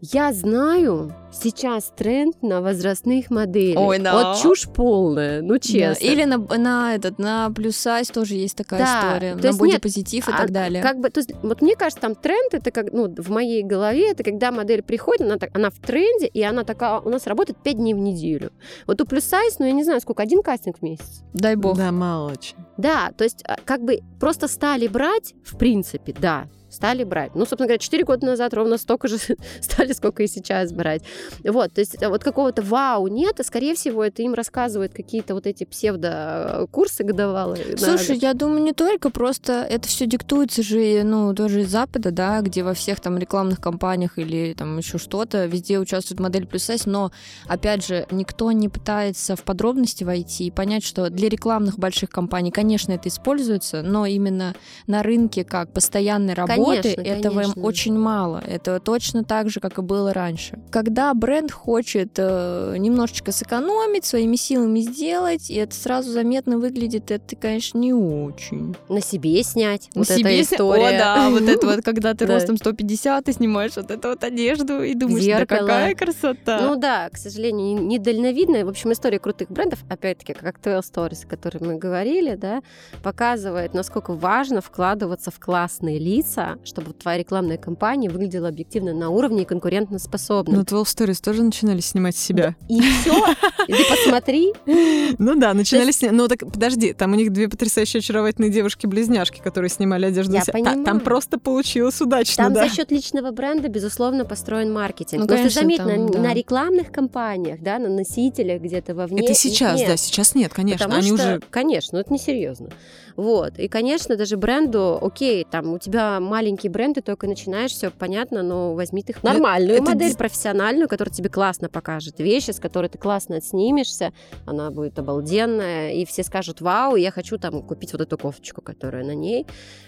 я 0.00 0.32
знаю, 0.32 1.12
сейчас 1.32 1.92
тренд 1.96 2.40
на 2.40 2.60
возрастных 2.60 3.30
моделей. 3.30 3.76
Ой, 3.76 3.98
да. 3.98 4.12
Вот 4.14 4.40
чушь 4.40 4.68
полная, 4.68 5.42
ну 5.42 5.58
честно. 5.58 6.06
Да, 6.06 6.12
Или 6.12 6.24
на, 6.24 6.38
на 6.38 6.94
этот, 6.94 7.18
на 7.18 7.50
плюс 7.50 7.76
сайз 7.76 8.08
тоже 8.08 8.34
есть 8.34 8.56
такая 8.56 8.80
Да, 8.80 9.08
история. 9.16 9.36
то 9.36 9.50
на 9.52 9.58
бодипозитив 9.58 10.28
и 10.28 10.32
А 10.32 10.36
так 10.36 10.50
далее. 10.52 10.82
Как 10.82 11.00
бы, 11.00 11.10
то 11.10 11.18
есть, 11.18 11.32
вот 11.42 11.62
мне 11.62 11.74
кажется, 11.74 12.00
там 12.00 12.14
тренд 12.14 12.54
это 12.54 12.70
как, 12.70 12.92
ну, 12.92 13.12
в 13.12 13.30
моей 13.30 13.64
голове, 13.64 14.12
это 14.12 14.22
когда 14.22 14.52
модель 14.52 14.82
приходит, 14.82 15.22
она, 15.22 15.38
так, 15.38 15.50
она 15.56 15.70
в 15.70 15.78
тренде, 15.80 16.26
и 16.26 16.42
она 16.42 16.62
такая, 16.62 17.00
у 17.00 17.08
нас 17.08 17.26
работает 17.26 17.58
5 17.62 17.76
дней 17.76 17.94
в 17.94 17.98
неделю. 17.98 18.52
Вот 18.86 19.00
у 19.00 19.04
плюс 19.04 19.24
сайз, 19.24 19.58
ну, 19.58 19.66
я 19.66 19.72
не 19.72 19.82
знаю, 19.82 20.00
сколько, 20.00 20.22
один 20.22 20.42
кастинг 20.42 20.78
в 20.78 20.82
месяц. 20.82 21.22
Дай 21.32 21.56
бог. 21.56 21.76
Да, 21.76 21.90
мало 21.90 22.30
очень. 22.30 22.56
Да, 22.76 23.12
то 23.16 23.24
есть 23.24 23.42
а, 23.46 23.56
как 23.64 23.82
бы 23.82 24.00
просто 24.20 24.46
стали 24.46 24.86
брать, 24.86 25.34
в 25.44 25.56
принципе, 25.58 26.14
да, 26.18 26.46
стали 26.72 27.04
брать. 27.04 27.34
Ну, 27.34 27.40
собственно 27.40 27.66
говоря, 27.66 27.78
4 27.78 28.04
года 28.04 28.26
назад 28.26 28.54
ровно 28.54 28.78
столько 28.78 29.08
же 29.08 29.18
стали, 29.60 29.92
сколько 29.92 30.22
и 30.22 30.26
сейчас 30.26 30.72
брать. 30.72 31.02
Вот, 31.44 31.72
то 31.72 31.80
есть 31.80 32.02
а, 32.02 32.08
вот 32.08 32.24
какого-то 32.24 32.62
вау 32.62 33.06
нет, 33.06 33.40
и, 33.40 33.44
скорее 33.44 33.74
всего, 33.74 34.04
это 34.04 34.22
им 34.22 34.34
рассказывают 34.34 34.92
какие-то 34.92 35.34
вот 35.34 35.46
эти 35.46 35.64
псевдо-курсы 35.64 37.04
годовалые. 37.04 37.64
на 37.72 37.78
Слушай, 37.78 38.18
я 38.18 38.34
думаю, 38.34 38.62
не 38.62 38.72
только, 38.72 39.10
просто 39.10 39.66
это 39.68 39.88
все 39.88 40.06
диктуется 40.06 40.62
же, 40.62 41.02
ну, 41.04 41.34
тоже 41.34 41.62
из 41.62 41.70
Запада, 41.70 42.10
да, 42.10 42.40
где 42.40 42.62
во 42.62 42.74
всех 42.74 43.00
там 43.00 43.18
рекламных 43.18 43.60
кампаниях 43.60 44.18
или 44.18 44.54
там 44.54 44.78
еще 44.78 44.98
что-то, 44.98 45.46
везде 45.46 45.78
участвует 45.78 46.20
модель 46.20 46.46
плюс 46.46 46.64
сайз, 46.64 46.86
но, 46.86 47.12
опять 47.46 47.86
же, 47.86 48.06
никто 48.10 48.52
не 48.52 48.68
пытается 48.68 49.36
в 49.36 49.42
подробности 49.42 50.04
войти 50.04 50.46
и 50.46 50.50
понять, 50.50 50.84
что 50.84 51.10
для 51.10 51.28
рекламных 51.28 51.78
больших 51.78 52.10
компаний, 52.10 52.50
конечно, 52.50 52.92
это 52.92 53.08
используется, 53.08 53.82
но 53.82 54.06
именно 54.06 54.54
на 54.86 55.02
рынке 55.02 55.44
как 55.44 55.72
постоянной 55.72 56.34
работы 56.34 56.61
работы, 56.62 56.94
Конечно, 56.94 57.12
этого 57.18 57.32
им 57.40 57.40
конечно. 57.50 57.62
очень 57.62 57.98
мало. 57.98 58.42
Это 58.46 58.80
точно 58.80 59.24
так 59.24 59.50
же, 59.50 59.60
как 59.60 59.78
и 59.78 59.82
было 59.82 60.12
раньше. 60.12 60.58
Когда 60.70 61.12
бренд 61.14 61.50
хочет 61.52 62.12
э, 62.16 62.74
немножечко 62.78 63.32
сэкономить, 63.32 64.04
своими 64.04 64.36
силами 64.36 64.80
сделать, 64.80 65.50
и 65.50 65.54
это 65.54 65.74
сразу 65.74 66.10
заметно 66.10 66.58
выглядит, 66.58 67.10
это, 67.10 67.36
конечно, 67.36 67.78
не 67.78 67.92
очень. 67.92 68.74
На 68.88 69.00
себе 69.00 69.42
снять. 69.42 69.88
На 69.94 70.00
Вот 70.00 70.08
себе 70.08 70.40
эта 70.40 70.54
история. 70.54 70.88
О, 70.88 70.98
да, 70.98 71.30
вот 71.30 71.42
это 71.42 71.66
вот, 71.66 71.84
когда 71.84 72.14
ты 72.14 72.26
ростом 72.32 72.56
150, 72.56 73.24
ты 73.24 73.32
снимаешь 73.32 73.72
вот 73.76 73.90
эту 73.90 74.08
вот 74.08 74.24
одежду 74.24 74.82
и 74.82 74.94
думаешь, 74.94 75.24
да 75.26 75.46
какая 75.46 75.94
красота. 75.94 76.60
Ну 76.62 76.76
да, 76.76 77.08
к 77.10 77.16
сожалению, 77.16 77.80
не- 77.82 77.96
недальновидная. 77.98 78.64
В 78.64 78.68
общем, 78.68 78.92
история 78.92 79.18
крутых 79.18 79.50
брендов, 79.50 79.80
опять-таки, 79.88 80.32
как 80.34 80.60
12 80.60 80.92
Stories, 80.92 81.24
о 81.26 81.28
которой 81.28 81.58
мы 81.58 81.76
говорили, 81.76 82.34
да, 82.34 82.62
показывает, 83.02 83.74
насколько 83.74 84.12
важно 84.12 84.60
вкладываться 84.60 85.30
в 85.30 85.38
классные 85.38 85.98
лица, 85.98 86.51
чтобы 86.64 86.92
твоя 86.92 87.18
рекламная 87.18 87.58
кампания 87.58 88.08
выглядела 88.08 88.48
объективно 88.48 88.92
на 88.92 89.10
уровне 89.10 89.42
и 89.42 89.44
конкурентоспособна. 89.44 90.56
Но 90.56 90.64
12 90.64 91.00
Stories 91.00 91.22
тоже 91.22 91.42
начинали 91.42 91.80
снимать 91.80 92.16
себя. 92.16 92.56
И 92.68 92.80
все. 92.80 93.34
И 93.68 93.72
ты 93.72 93.84
посмотри. 93.88 94.52
Ну 95.18 95.38
да, 95.38 95.54
начинали 95.54 95.90
снимать. 95.92 96.16
Ну 96.16 96.28
так 96.28 96.40
подожди, 96.40 96.92
там 96.92 97.12
у 97.12 97.14
них 97.14 97.32
две 97.32 97.48
потрясающие 97.48 97.98
очаровательные 98.00 98.50
девушки-близняшки, 98.50 99.40
которые 99.40 99.68
снимали 99.68 100.06
одежду. 100.06 100.32
Я 100.34 100.44
понимаю. 100.44 100.84
Там 100.84 101.00
просто 101.00 101.38
получилось 101.38 102.00
удачно, 102.00 102.44
Там 102.44 102.54
за 102.54 102.68
счет 102.68 102.90
личного 102.90 103.30
бренда, 103.30 103.68
безусловно, 103.68 104.24
построен 104.24 104.72
маркетинг. 104.72 105.20
Ну, 105.20 105.26
Но 105.26 105.36
конечно, 105.36 105.48
ты 105.48 105.76
заметь, 105.76 106.14
на, 106.18 106.34
рекламных 106.34 106.90
кампаниях, 106.90 107.60
да, 107.60 107.78
на 107.78 107.88
носителях 107.88 108.62
где-то 108.62 108.94
вовне. 108.94 109.24
Это 109.24 109.34
сейчас, 109.34 109.80
да, 109.80 109.96
сейчас 109.96 110.34
нет, 110.34 110.52
конечно. 110.52 110.86
Потому 110.86 111.00
Они 111.00 111.08
что, 111.08 111.14
уже 111.14 111.40
конечно, 111.50 111.98
это 111.98 112.12
несерьезно. 112.12 112.70
Вот. 113.16 113.58
И, 113.58 113.68
конечно, 113.68 114.16
даже 114.16 114.36
бренду, 114.36 114.98
окей, 115.00 115.46
там 115.50 115.72
у 115.72 115.78
тебя 115.78 116.20
маленькие 116.20 116.70
бренды, 116.70 117.02
только 117.02 117.26
начинаешь, 117.26 117.72
все 117.72 117.90
понятно, 117.90 118.42
но 118.42 118.74
возьми 118.74 119.02
ты 119.02 119.12
их 119.12 119.22
нормальную 119.22 119.76
это 119.76 119.90
модель, 119.90 120.12
дис- 120.12 120.16
профессиональную, 120.16 120.88
которая 120.88 121.12
тебе 121.12 121.28
классно 121.28 121.68
покажет 121.68 122.18
вещи, 122.20 122.50
с 122.50 122.60
которой 122.60 122.88
ты 122.88 122.98
классно 122.98 123.36
отснимешься, 123.36 124.12
она 124.46 124.70
будет 124.70 124.98
обалденная, 124.98 125.92
и 125.92 126.04
все 126.04 126.22
скажут, 126.22 126.60
вау, 126.60 126.96
я 126.96 127.10
хочу 127.10 127.38
там 127.38 127.62
купить 127.62 127.92
вот 127.92 128.00
эту 128.00 128.18
кофточку, 128.18 128.62
которая 128.62 129.04
на 129.04 129.14
ней, 129.14 129.46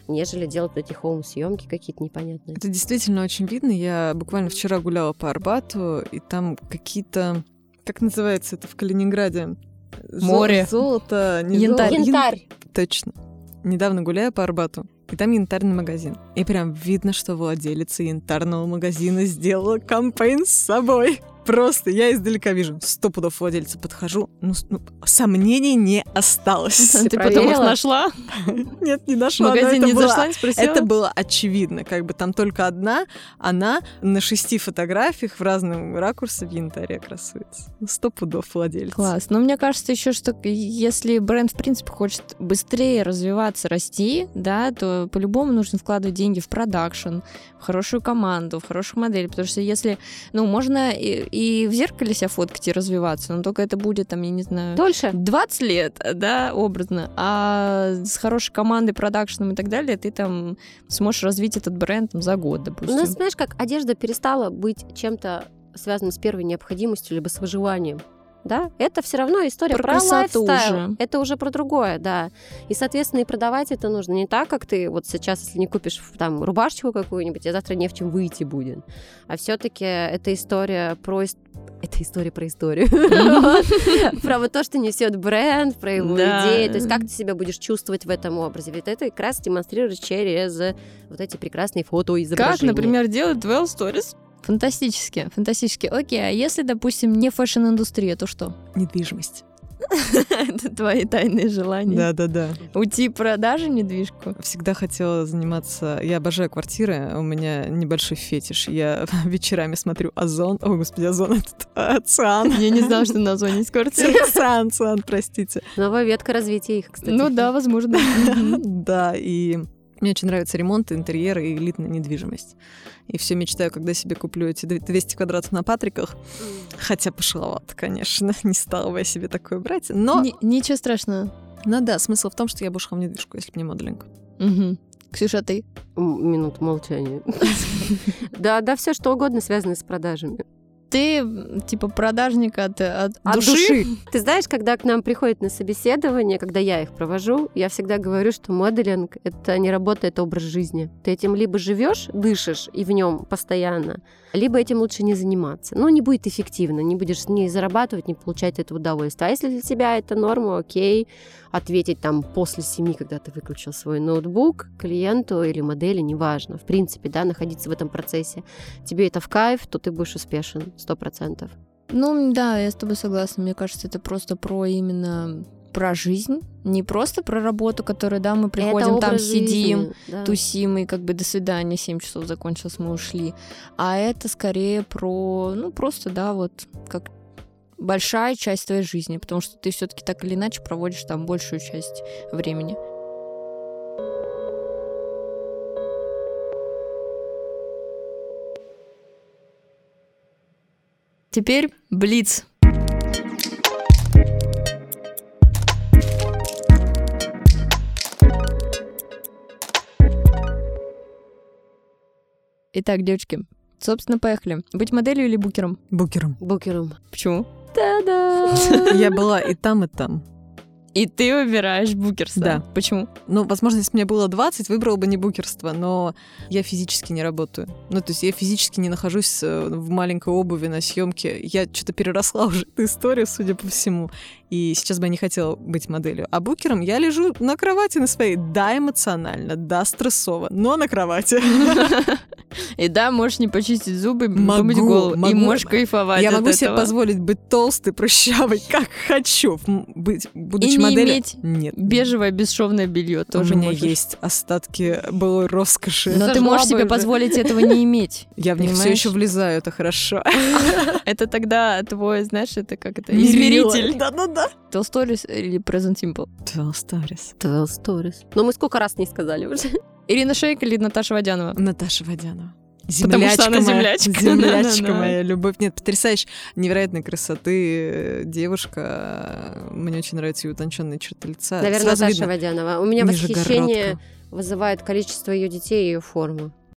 нежели 0.08 0.46
делать 0.46 0.72
эти 0.76 0.92
хоум-съемки 0.92 1.66
какие-то 1.68 2.04
непонятные. 2.04 2.56
Это 2.56 2.68
действительно 2.68 3.22
очень 3.22 3.46
видно. 3.46 3.70
Я 3.70 4.12
буквально 4.14 4.50
вчера 4.50 4.80
гуляла 4.80 5.12
по 5.12 5.30
Арбату, 5.30 6.02
и 6.12 6.20
там 6.20 6.56
какие-то... 6.56 7.44
Как 7.84 8.00
называется 8.00 8.56
это 8.56 8.66
в 8.66 8.76
Калининграде? 8.76 9.56
Море. 10.20 10.66
Золото, 10.70 11.40
не 11.44 11.56
Янтарь. 11.58 11.90
золото, 11.90 11.94
ян- 11.94 12.04
Янтарь. 12.06 12.48
Точно. 12.72 13.12
Недавно 13.64 14.02
гуляю 14.02 14.32
по 14.32 14.42
Арбату, 14.44 14.86
и 15.10 15.16
там 15.16 15.30
янтарный 15.32 15.74
магазин. 15.74 16.16
И 16.34 16.44
прям 16.44 16.72
видно, 16.72 17.12
что 17.12 17.36
владелица 17.36 18.02
янтарного 18.02 18.66
магазина 18.66 19.24
сделала 19.24 19.78
кампейн 19.78 20.44
с 20.44 20.50
собой. 20.50 21.20
Просто 21.44 21.90
я 21.90 22.12
издалека 22.12 22.52
вижу, 22.52 22.78
сто 22.82 23.10
пудов 23.10 23.40
владельца 23.40 23.78
подхожу, 23.78 24.30
ну, 24.40 24.52
ну, 24.70 24.80
сомнений 25.04 25.74
не 25.76 26.04
осталось. 26.14 26.76
Ты 26.92 27.08
Ты 27.10 27.18
потом 27.18 27.50
их 27.50 27.58
нашла? 27.58 28.08
Нет, 28.80 29.06
не 29.06 29.14
В 29.14 29.18
нашла. 29.18 29.48
но 29.48 29.54
магазин 29.54 29.84
не 29.84 29.92
было- 29.92 30.08
зашла, 30.08 30.26
не 30.28 30.32
спросила? 30.32 30.64
Это 30.64 30.82
было 30.82 31.12
очевидно, 31.14 31.84
как 31.84 32.04
бы 32.06 32.14
там 32.14 32.32
только 32.32 32.66
одна, 32.66 33.06
она 33.38 33.80
на 34.02 34.20
шести 34.20 34.58
фотографиях 34.58 35.32
в 35.38 35.40
разном 35.42 35.96
ракурсе 35.96 36.46
в 36.46 36.50
янтаре 36.50 36.98
красуется. 37.00 37.72
Ну, 37.80 37.86
Сто 37.88 38.10
пудов 38.10 38.46
владельца. 38.54 38.94
Класс. 38.94 39.30
Но 39.30 39.38
мне 39.38 39.56
кажется 39.56 39.92
еще, 39.92 40.12
что 40.12 40.34
если 40.44 41.18
бренд, 41.18 41.52
в 41.52 41.56
принципе, 41.56 41.90
хочет 41.90 42.36
быстрее 42.38 43.02
развиваться, 43.02 43.68
расти, 43.68 44.28
да, 44.34 44.70
то 44.72 45.08
по-любому 45.12 45.52
нужно 45.52 45.78
вкладывать 45.78 46.14
деньги 46.14 46.40
в 46.40 46.48
продакшн, 46.48 47.18
в 47.58 47.62
хорошую 47.64 48.02
команду, 48.02 48.60
в 48.60 48.66
хорошую 48.66 49.00
модель. 49.02 49.28
Потому 49.28 49.46
что 49.46 49.60
если, 49.60 49.98
ну, 50.32 50.46
можно 50.46 50.92
и, 51.34 51.66
в 51.66 51.72
зеркале 51.72 52.14
себя 52.14 52.28
фоткать 52.28 52.68
и 52.68 52.72
развиваться, 52.72 53.34
но 53.34 53.42
только 53.42 53.62
это 53.62 53.76
будет, 53.76 54.08
там, 54.08 54.22
я 54.22 54.30
не 54.30 54.42
знаю, 54.42 54.76
Дольше? 54.76 55.10
20 55.12 55.62
лет, 55.62 56.00
да, 56.14 56.52
образно. 56.54 57.10
А 57.16 57.94
с 58.04 58.16
хорошей 58.16 58.52
командой, 58.52 58.92
продакшном 58.92 59.52
и 59.52 59.54
так 59.54 59.68
далее, 59.68 59.96
ты 59.96 60.10
там 60.10 60.56
сможешь 60.88 61.24
развить 61.24 61.56
этот 61.56 61.76
бренд 61.76 62.12
там, 62.12 62.22
за 62.22 62.36
год, 62.36 62.60
У 62.60 62.64
допустим. 62.64 62.96
нас, 62.96 63.10
знаешь, 63.10 63.34
как 63.36 63.60
одежда 63.60 63.94
перестала 63.94 64.50
быть 64.50 64.84
чем-то 64.94 65.44
связанным 65.74 66.12
с 66.12 66.18
первой 66.18 66.44
необходимостью 66.44 67.16
либо 67.16 67.28
с 67.28 67.40
выживанием. 67.40 67.98
Да, 68.44 68.70
это 68.78 69.00
все 69.00 69.16
равно 69.16 69.46
история 69.46 69.74
Про 69.74 69.82
про, 69.82 70.02
лайфстайл. 70.02 70.42
уже. 70.42 70.96
Это 70.98 71.18
уже 71.18 71.36
про 71.36 71.50
другое, 71.50 71.98
да. 71.98 72.30
И, 72.68 72.74
соответственно, 72.74 73.20
и 73.20 73.24
продавать 73.24 73.72
это 73.72 73.88
нужно 73.88 74.12
не 74.12 74.26
так, 74.26 74.48
как 74.48 74.66
ты 74.66 74.90
вот 74.90 75.06
сейчас, 75.06 75.40
если 75.40 75.58
не 75.58 75.66
купишь 75.66 76.00
там 76.18 76.42
рубашечку 76.42 76.92
какую-нибудь, 76.92 77.46
а 77.46 77.52
завтра 77.52 77.74
не 77.74 77.88
в 77.88 77.94
чем 77.94 78.10
выйти 78.10 78.44
будет. 78.44 78.80
А 79.28 79.36
все-таки 79.36 79.84
это 79.84 80.32
история 80.34 80.96
про 80.96 81.24
это 81.82 82.02
история 82.02 82.30
про 82.30 82.46
историю. 82.46 82.88
Про 84.22 84.38
вот 84.38 84.52
то, 84.52 84.64
что 84.64 84.78
несет 84.78 85.16
бренд, 85.16 85.76
про 85.76 85.92
его 85.92 86.14
идеи. 86.16 86.68
То 86.68 86.74
есть 86.74 86.88
как 86.88 87.02
ты 87.02 87.08
себя 87.08 87.34
будешь 87.34 87.58
чувствовать 87.58 88.06
в 88.06 88.10
этом 88.10 88.38
образе. 88.38 88.70
Ведь 88.70 88.88
это 88.88 89.06
как 89.10 89.20
раз 89.20 89.40
демонстрируешь 89.40 89.98
через 89.98 90.58
вот 91.08 91.20
эти 91.20 91.36
прекрасные 91.36 91.84
фотоизображения. 91.84 92.58
Как, 92.58 92.62
например, 92.62 93.06
делает 93.06 93.38
12 93.38 93.78
Stories? 93.78 94.16
Фантастически, 94.44 95.30
фантастически. 95.34 95.86
Окей, 95.86 96.20
а 96.20 96.28
если, 96.28 96.62
допустим, 96.62 97.12
не 97.14 97.30
fashion-индустрия, 97.30 98.16
то 98.16 98.26
что? 98.26 98.54
Недвижимость. 98.74 99.44
Это 100.30 100.74
твои 100.74 101.04
тайные 101.04 101.48
желания. 101.48 101.96
Да-да-да. 101.96 102.48
Уйти 102.74 103.08
продажи 103.08 103.68
недвижку. 103.68 104.34
Всегда 104.40 104.74
хотела 104.74 105.26
заниматься... 105.26 106.00
Я 106.02 106.18
обожаю 106.18 106.50
квартиры, 106.50 107.12
у 107.16 107.22
меня 107.22 107.66
небольшой 107.66 108.16
фетиш. 108.16 108.68
Я 108.68 109.06
вечерами 109.24 109.74
смотрю 109.74 110.12
Озон. 110.14 110.58
О, 110.62 110.76
господи, 110.76 111.06
Озон— 111.06 111.32
это 111.74 111.96
О, 111.96 112.10
Циан. 112.10 112.52
Я 112.58 112.70
не 112.70 112.80
знала, 112.80 113.04
что 113.04 113.18
на 113.18 113.36
Озоне 113.36 113.58
есть 113.58 113.70
квартира. 113.70 114.24
О, 114.24 114.35
Циан, 114.35 114.68
о, 114.68 114.77
Циан, 114.77 115.02
простите. 115.06 115.62
Новая 115.76 116.04
ветка 116.04 116.32
развития 116.32 116.78
их, 116.78 116.90
кстати. 116.90 117.10
Ну 117.10 117.30
да, 117.30 117.52
возможно. 117.52 117.98
Да, 118.58 119.14
и 119.16 119.58
мне 120.04 120.10
очень 120.12 120.28
нравится 120.28 120.56
ремонт, 120.58 120.92
интерьер 120.92 121.38
и 121.38 121.54
элитная 121.56 121.88
недвижимость. 121.88 122.56
И 123.08 123.18
все 123.18 123.34
мечтаю, 123.34 123.70
когда 123.70 123.94
себе 123.94 124.14
куплю 124.16 124.46
эти 124.48 124.66
200 124.66 125.16
квадратов 125.16 125.52
на 125.52 125.62
Патриках. 125.62 126.14
Хотя 126.78 127.10
пошловато, 127.10 127.74
конечно. 127.74 128.32
Не 128.44 128.54
стала 128.54 128.90
бы 128.90 128.98
я 128.98 129.04
себе 129.04 129.28
такое 129.28 129.58
брать. 129.60 129.86
Но, 129.88 130.22
Ни- 130.22 130.34
Ничего 130.42 130.76
страшного. 130.76 131.34
ну 131.64 131.80
да, 131.80 131.98
смысл 131.98 132.30
в 132.30 132.34
том, 132.34 132.48
что 132.48 132.64
я 132.64 132.70
бы 132.70 132.76
ушла 132.76 132.96
в 132.96 133.00
недвижку, 133.00 133.36
если 133.36 133.50
бы 133.50 133.58
не 133.58 133.64
моделинг. 133.64 134.06
Мгм. 134.38 134.78
Ксюша, 135.10 135.38
а 135.38 135.42
ты? 135.42 135.64
М, 135.96 136.30
Минут 136.30 136.60
молчания. 136.60 137.22
Да, 138.38 138.60
да, 138.62 138.76
все 138.76 138.94
что 138.94 139.12
угодно 139.12 139.40
связано 139.40 139.74
с 139.74 139.82
продажами. 139.82 140.38
Ты, 140.94 141.60
типа, 141.66 141.88
продажник 141.88 142.56
от, 142.56 142.80
от, 142.80 143.14
От 143.24 143.34
души? 143.34 143.50
души. 143.50 143.84
Ты 144.12 144.20
знаешь, 144.20 144.46
когда 144.46 144.76
к 144.76 144.84
нам 144.84 145.02
приходят 145.02 145.40
на 145.40 145.48
собеседование, 145.48 146.38
когда 146.38 146.60
я 146.60 146.82
их 146.82 146.92
провожу, 146.92 147.50
я 147.56 147.68
всегда 147.68 147.98
говорю, 147.98 148.30
что 148.30 148.52
моделинг— 148.52 149.16
это 149.24 149.58
не 149.58 149.72
работа, 149.72 150.06
это 150.06 150.22
образ 150.22 150.44
жизни. 150.44 150.88
Ты 151.02 151.10
этим 151.10 151.34
либо 151.34 151.58
живешь, 151.58 152.06
дышишь 152.12 152.68
и 152.72 152.84
в 152.84 152.92
нем 152.92 153.24
постоянно, 153.24 154.02
либо 154.34 154.58
этим 154.58 154.78
лучше 154.80 155.02
не 155.02 155.14
заниматься. 155.14 155.76
Ну, 155.78 155.88
не 155.88 156.00
будет 156.00 156.26
эффективно, 156.26 156.80
не 156.80 156.96
будешь 156.96 157.28
не 157.28 157.48
зарабатывать, 157.48 158.08
не 158.08 158.14
получать 158.14 158.58
это 158.58 158.74
удовольствие. 158.74 159.28
А 159.28 159.30
если 159.30 159.48
для 159.48 159.60
тебя 159.60 159.96
это 159.96 160.16
норма, 160.16 160.58
окей, 160.58 161.08
ответить 161.52 162.00
там 162.00 162.22
после 162.22 162.62
семи, 162.62 162.94
когда 162.94 163.18
ты 163.18 163.30
выключил 163.30 163.72
свой 163.72 164.00
ноутбук 164.00 164.66
клиенту 164.78 165.42
или 165.42 165.60
модели, 165.60 166.00
неважно. 166.00 166.58
В 166.58 166.62
принципе, 166.62 167.08
да, 167.08 167.24
находиться 167.24 167.68
в 167.68 167.72
этом 167.72 167.88
процессе. 167.88 168.42
Тебе 168.84 169.06
это 169.06 169.20
в 169.20 169.28
кайф, 169.28 169.66
то 169.66 169.78
ты 169.78 169.92
будешь 169.92 170.16
успешен, 170.16 170.72
сто 170.76 170.96
процентов. 170.96 171.50
Ну, 171.90 172.32
да, 172.32 172.58
я 172.58 172.70
с 172.70 172.74
тобой 172.74 172.96
согласна. 172.96 173.44
Мне 173.44 173.54
кажется, 173.54 173.86
это 173.86 174.00
просто 174.00 174.36
про 174.36 174.66
именно 174.66 175.44
про 175.74 175.94
жизнь, 175.94 176.40
не 176.62 176.82
просто 176.82 177.22
про 177.22 177.42
работу, 177.42 177.82
которую, 177.84 178.20
да, 178.20 178.34
мы 178.36 178.48
приходим, 178.48 179.00
там 179.00 179.18
сидим, 179.18 179.92
тусим, 180.24 180.78
и 180.78 180.86
как 180.86 181.00
бы 181.00 181.12
до 181.12 181.24
свидания, 181.24 181.76
7 181.76 181.98
часов 181.98 182.26
закончилось, 182.26 182.78
мы 182.78 182.92
ушли. 182.92 183.34
А 183.76 183.98
это 183.98 184.28
скорее 184.28 184.84
про, 184.84 185.52
ну, 185.54 185.72
просто, 185.72 186.10
да, 186.10 186.32
вот 186.32 186.52
как 186.88 187.10
большая 187.76 188.36
часть 188.36 188.66
твоей 188.66 188.82
жизни, 188.84 189.18
потому 189.18 189.40
что 189.40 189.58
ты 189.58 189.70
все-таки 189.70 190.04
так 190.04 190.24
или 190.24 190.34
иначе 190.34 190.62
проводишь 190.62 191.02
там 191.02 191.26
большую 191.26 191.58
часть 191.60 192.02
времени. 192.32 192.76
Теперь 201.30 201.74
Блиц. 201.90 202.46
Итак, 212.76 213.04
девочки, 213.04 213.38
собственно, 213.78 214.18
поехали. 214.18 214.62
Быть 214.72 214.90
моделью 214.90 215.26
или 215.26 215.36
букером? 215.36 215.78
Букером. 215.92 216.36
Букером. 216.40 216.94
Почему? 217.08 217.46
Та-да! 217.72 218.52
Я 218.94 219.12
была 219.12 219.40
и 219.40 219.54
там, 219.54 219.84
и 219.84 219.86
там. 219.86 220.24
И 220.92 221.06
ты 221.06 221.34
выбираешь 221.34 221.94
букерство. 221.94 222.42
Да. 222.42 222.60
Почему? 222.74 223.08
Ну, 223.26 223.44
возможно, 223.44 223.78
если 223.78 223.90
бы 223.90 223.96
мне 223.98 224.04
было 224.04 224.28
20, 224.28 224.68
выбрала 224.68 224.96
бы 224.96 225.08
не 225.08 225.16
букерство, 225.16 225.72
но 225.72 226.14
я 226.50 226.62
физически 226.62 227.12
не 227.12 227.22
работаю. 227.22 227.68
Ну, 227.90 228.00
то 228.00 228.10
есть 228.10 228.22
я 228.22 228.30
физически 228.30 228.78
не 228.78 228.88
нахожусь 228.88 229.42
э, 229.42 229.68
в 229.68 229.90
маленькой 229.90 230.32
обуви 230.32 230.68
на 230.68 230.80
съемке. 230.80 231.40
Я 231.42 231.64
что-то 231.64 231.92
переросла 231.92 232.46
уже 232.46 232.66
эту 232.74 232.84
историю, 232.84 233.26
судя 233.26 233.56
по 233.56 233.66
всему. 233.68 234.10
И 234.54 234.72
сейчас 234.76 235.00
бы 235.00 235.06
я 235.06 235.10
не 235.10 235.16
хотела 235.16 235.56
быть 235.56 235.88
моделью. 235.88 236.28
А 236.30 236.38
букером 236.38 236.80
я 236.80 237.00
лежу 237.00 237.34
на 237.40 237.56
кровати 237.56 237.98
на 237.98 238.06
своей. 238.06 238.36
Да, 238.36 238.78
эмоционально, 238.78 239.56
да, 239.56 239.84
стрессово, 239.84 240.46
но 240.50 240.76
на 240.76 240.86
кровати. 240.86 241.40
И 242.76 242.86
да, 242.86 243.10
можешь 243.10 243.40
не 243.40 243.48
почистить 243.48 243.96
зубы, 243.96 244.28
Могу, 244.28 244.86
голову. 244.86 245.14
И 245.14 245.18
могу. 245.18 245.34
можешь 245.34 245.64
кайфовать 245.64 246.22
Я 246.22 246.28
от 246.28 246.36
могу 246.36 246.52
себе 246.52 246.70
позволить 246.70 247.18
быть 247.18 247.48
толстой, 247.48 247.92
прыщавой, 247.92 248.62
как 248.70 248.88
хочу. 249.08 249.58
Быть, 249.66 250.28
будучи 250.34 250.72
не 250.72 250.78
моделью. 250.78 251.14
иметь 251.14 251.34
Нет. 251.42 251.74
Бежевое 251.76 252.30
бесшовное 252.30 252.86
белье 252.86 253.24
тоже 253.24 253.54
У 253.54 253.56
меня 253.56 253.70
можешь. 253.70 253.82
есть 253.82 254.18
остатки 254.20 255.00
былой 255.10 255.46
роскоши. 255.46 256.14
Но 256.16 256.32
ты 256.32 256.40
можешь 256.40 256.68
себе 256.68 256.86
позволить 256.86 257.36
этого 257.36 257.58
не 257.58 257.82
иметь. 257.82 258.28
Я 258.36 258.54
в 258.54 258.60
них 258.60 258.72
все 258.72 258.90
еще 258.90 259.08
влезаю, 259.08 259.58
это 259.58 259.72
хорошо. 259.72 260.22
Это 261.04 261.26
тогда 261.26 261.82
твой, 261.82 262.22
знаешь, 262.22 262.56
это 262.56 262.76
как 262.76 262.98
это, 262.98 263.20
измеритель. 263.20 263.94
Да-да-да. 263.96 264.43
Tell 264.70 264.82
stories 264.82 265.24
или 265.30 265.58
present 265.58 265.98
simple? 265.98 266.28
12 266.52 266.74
stories. 266.74 267.34
12 267.38 267.80
stories. 267.80 268.26
Но 268.34 268.44
мы 268.44 268.52
сколько 268.52 268.78
раз 268.78 268.98
не 268.98 269.06
сказали 269.06 269.46
уже. 269.46 269.68
Ирина 270.08 270.34
Шейк 270.34 270.62
или 270.62 270.76
Наташа 270.76 271.14
Водянова? 271.14 271.54
Наташа 271.58 272.04
Водянова. 272.04 272.54
Потому 273.02 273.28
что 273.30 273.46
она 273.46 273.60
моя, 273.60 273.96
землячка. 273.96 274.12
Землячка 274.20 274.92
моя, 274.92 275.22
любовь. 275.22 275.56
Нет, 275.58 275.74
потрясающая, 275.74 276.28
невероятной 276.54 277.02
красоты 277.02 277.90
э, 277.90 278.22
девушка. 278.24 279.68
Мне 279.70 279.98
очень 279.98 280.18
нравятся 280.18 280.46
ее 280.46 280.52
утонченные 280.52 280.98
черты 280.98 281.28
лица. 281.28 281.62
Наверное, 281.62 281.80
Сразу 281.80 282.02
Наташа 282.02 282.20
видно. 282.20 282.26
Водянова. 282.26 282.82
У 282.82 282.84
меня 282.84 283.06
восхищение 283.06 283.98
вызывает 284.30 284.82
количество 284.82 285.30
ее 285.30 285.48
детей 285.48 285.84
и 285.84 285.86
ее 285.86 286.00
форма. 286.00 286.52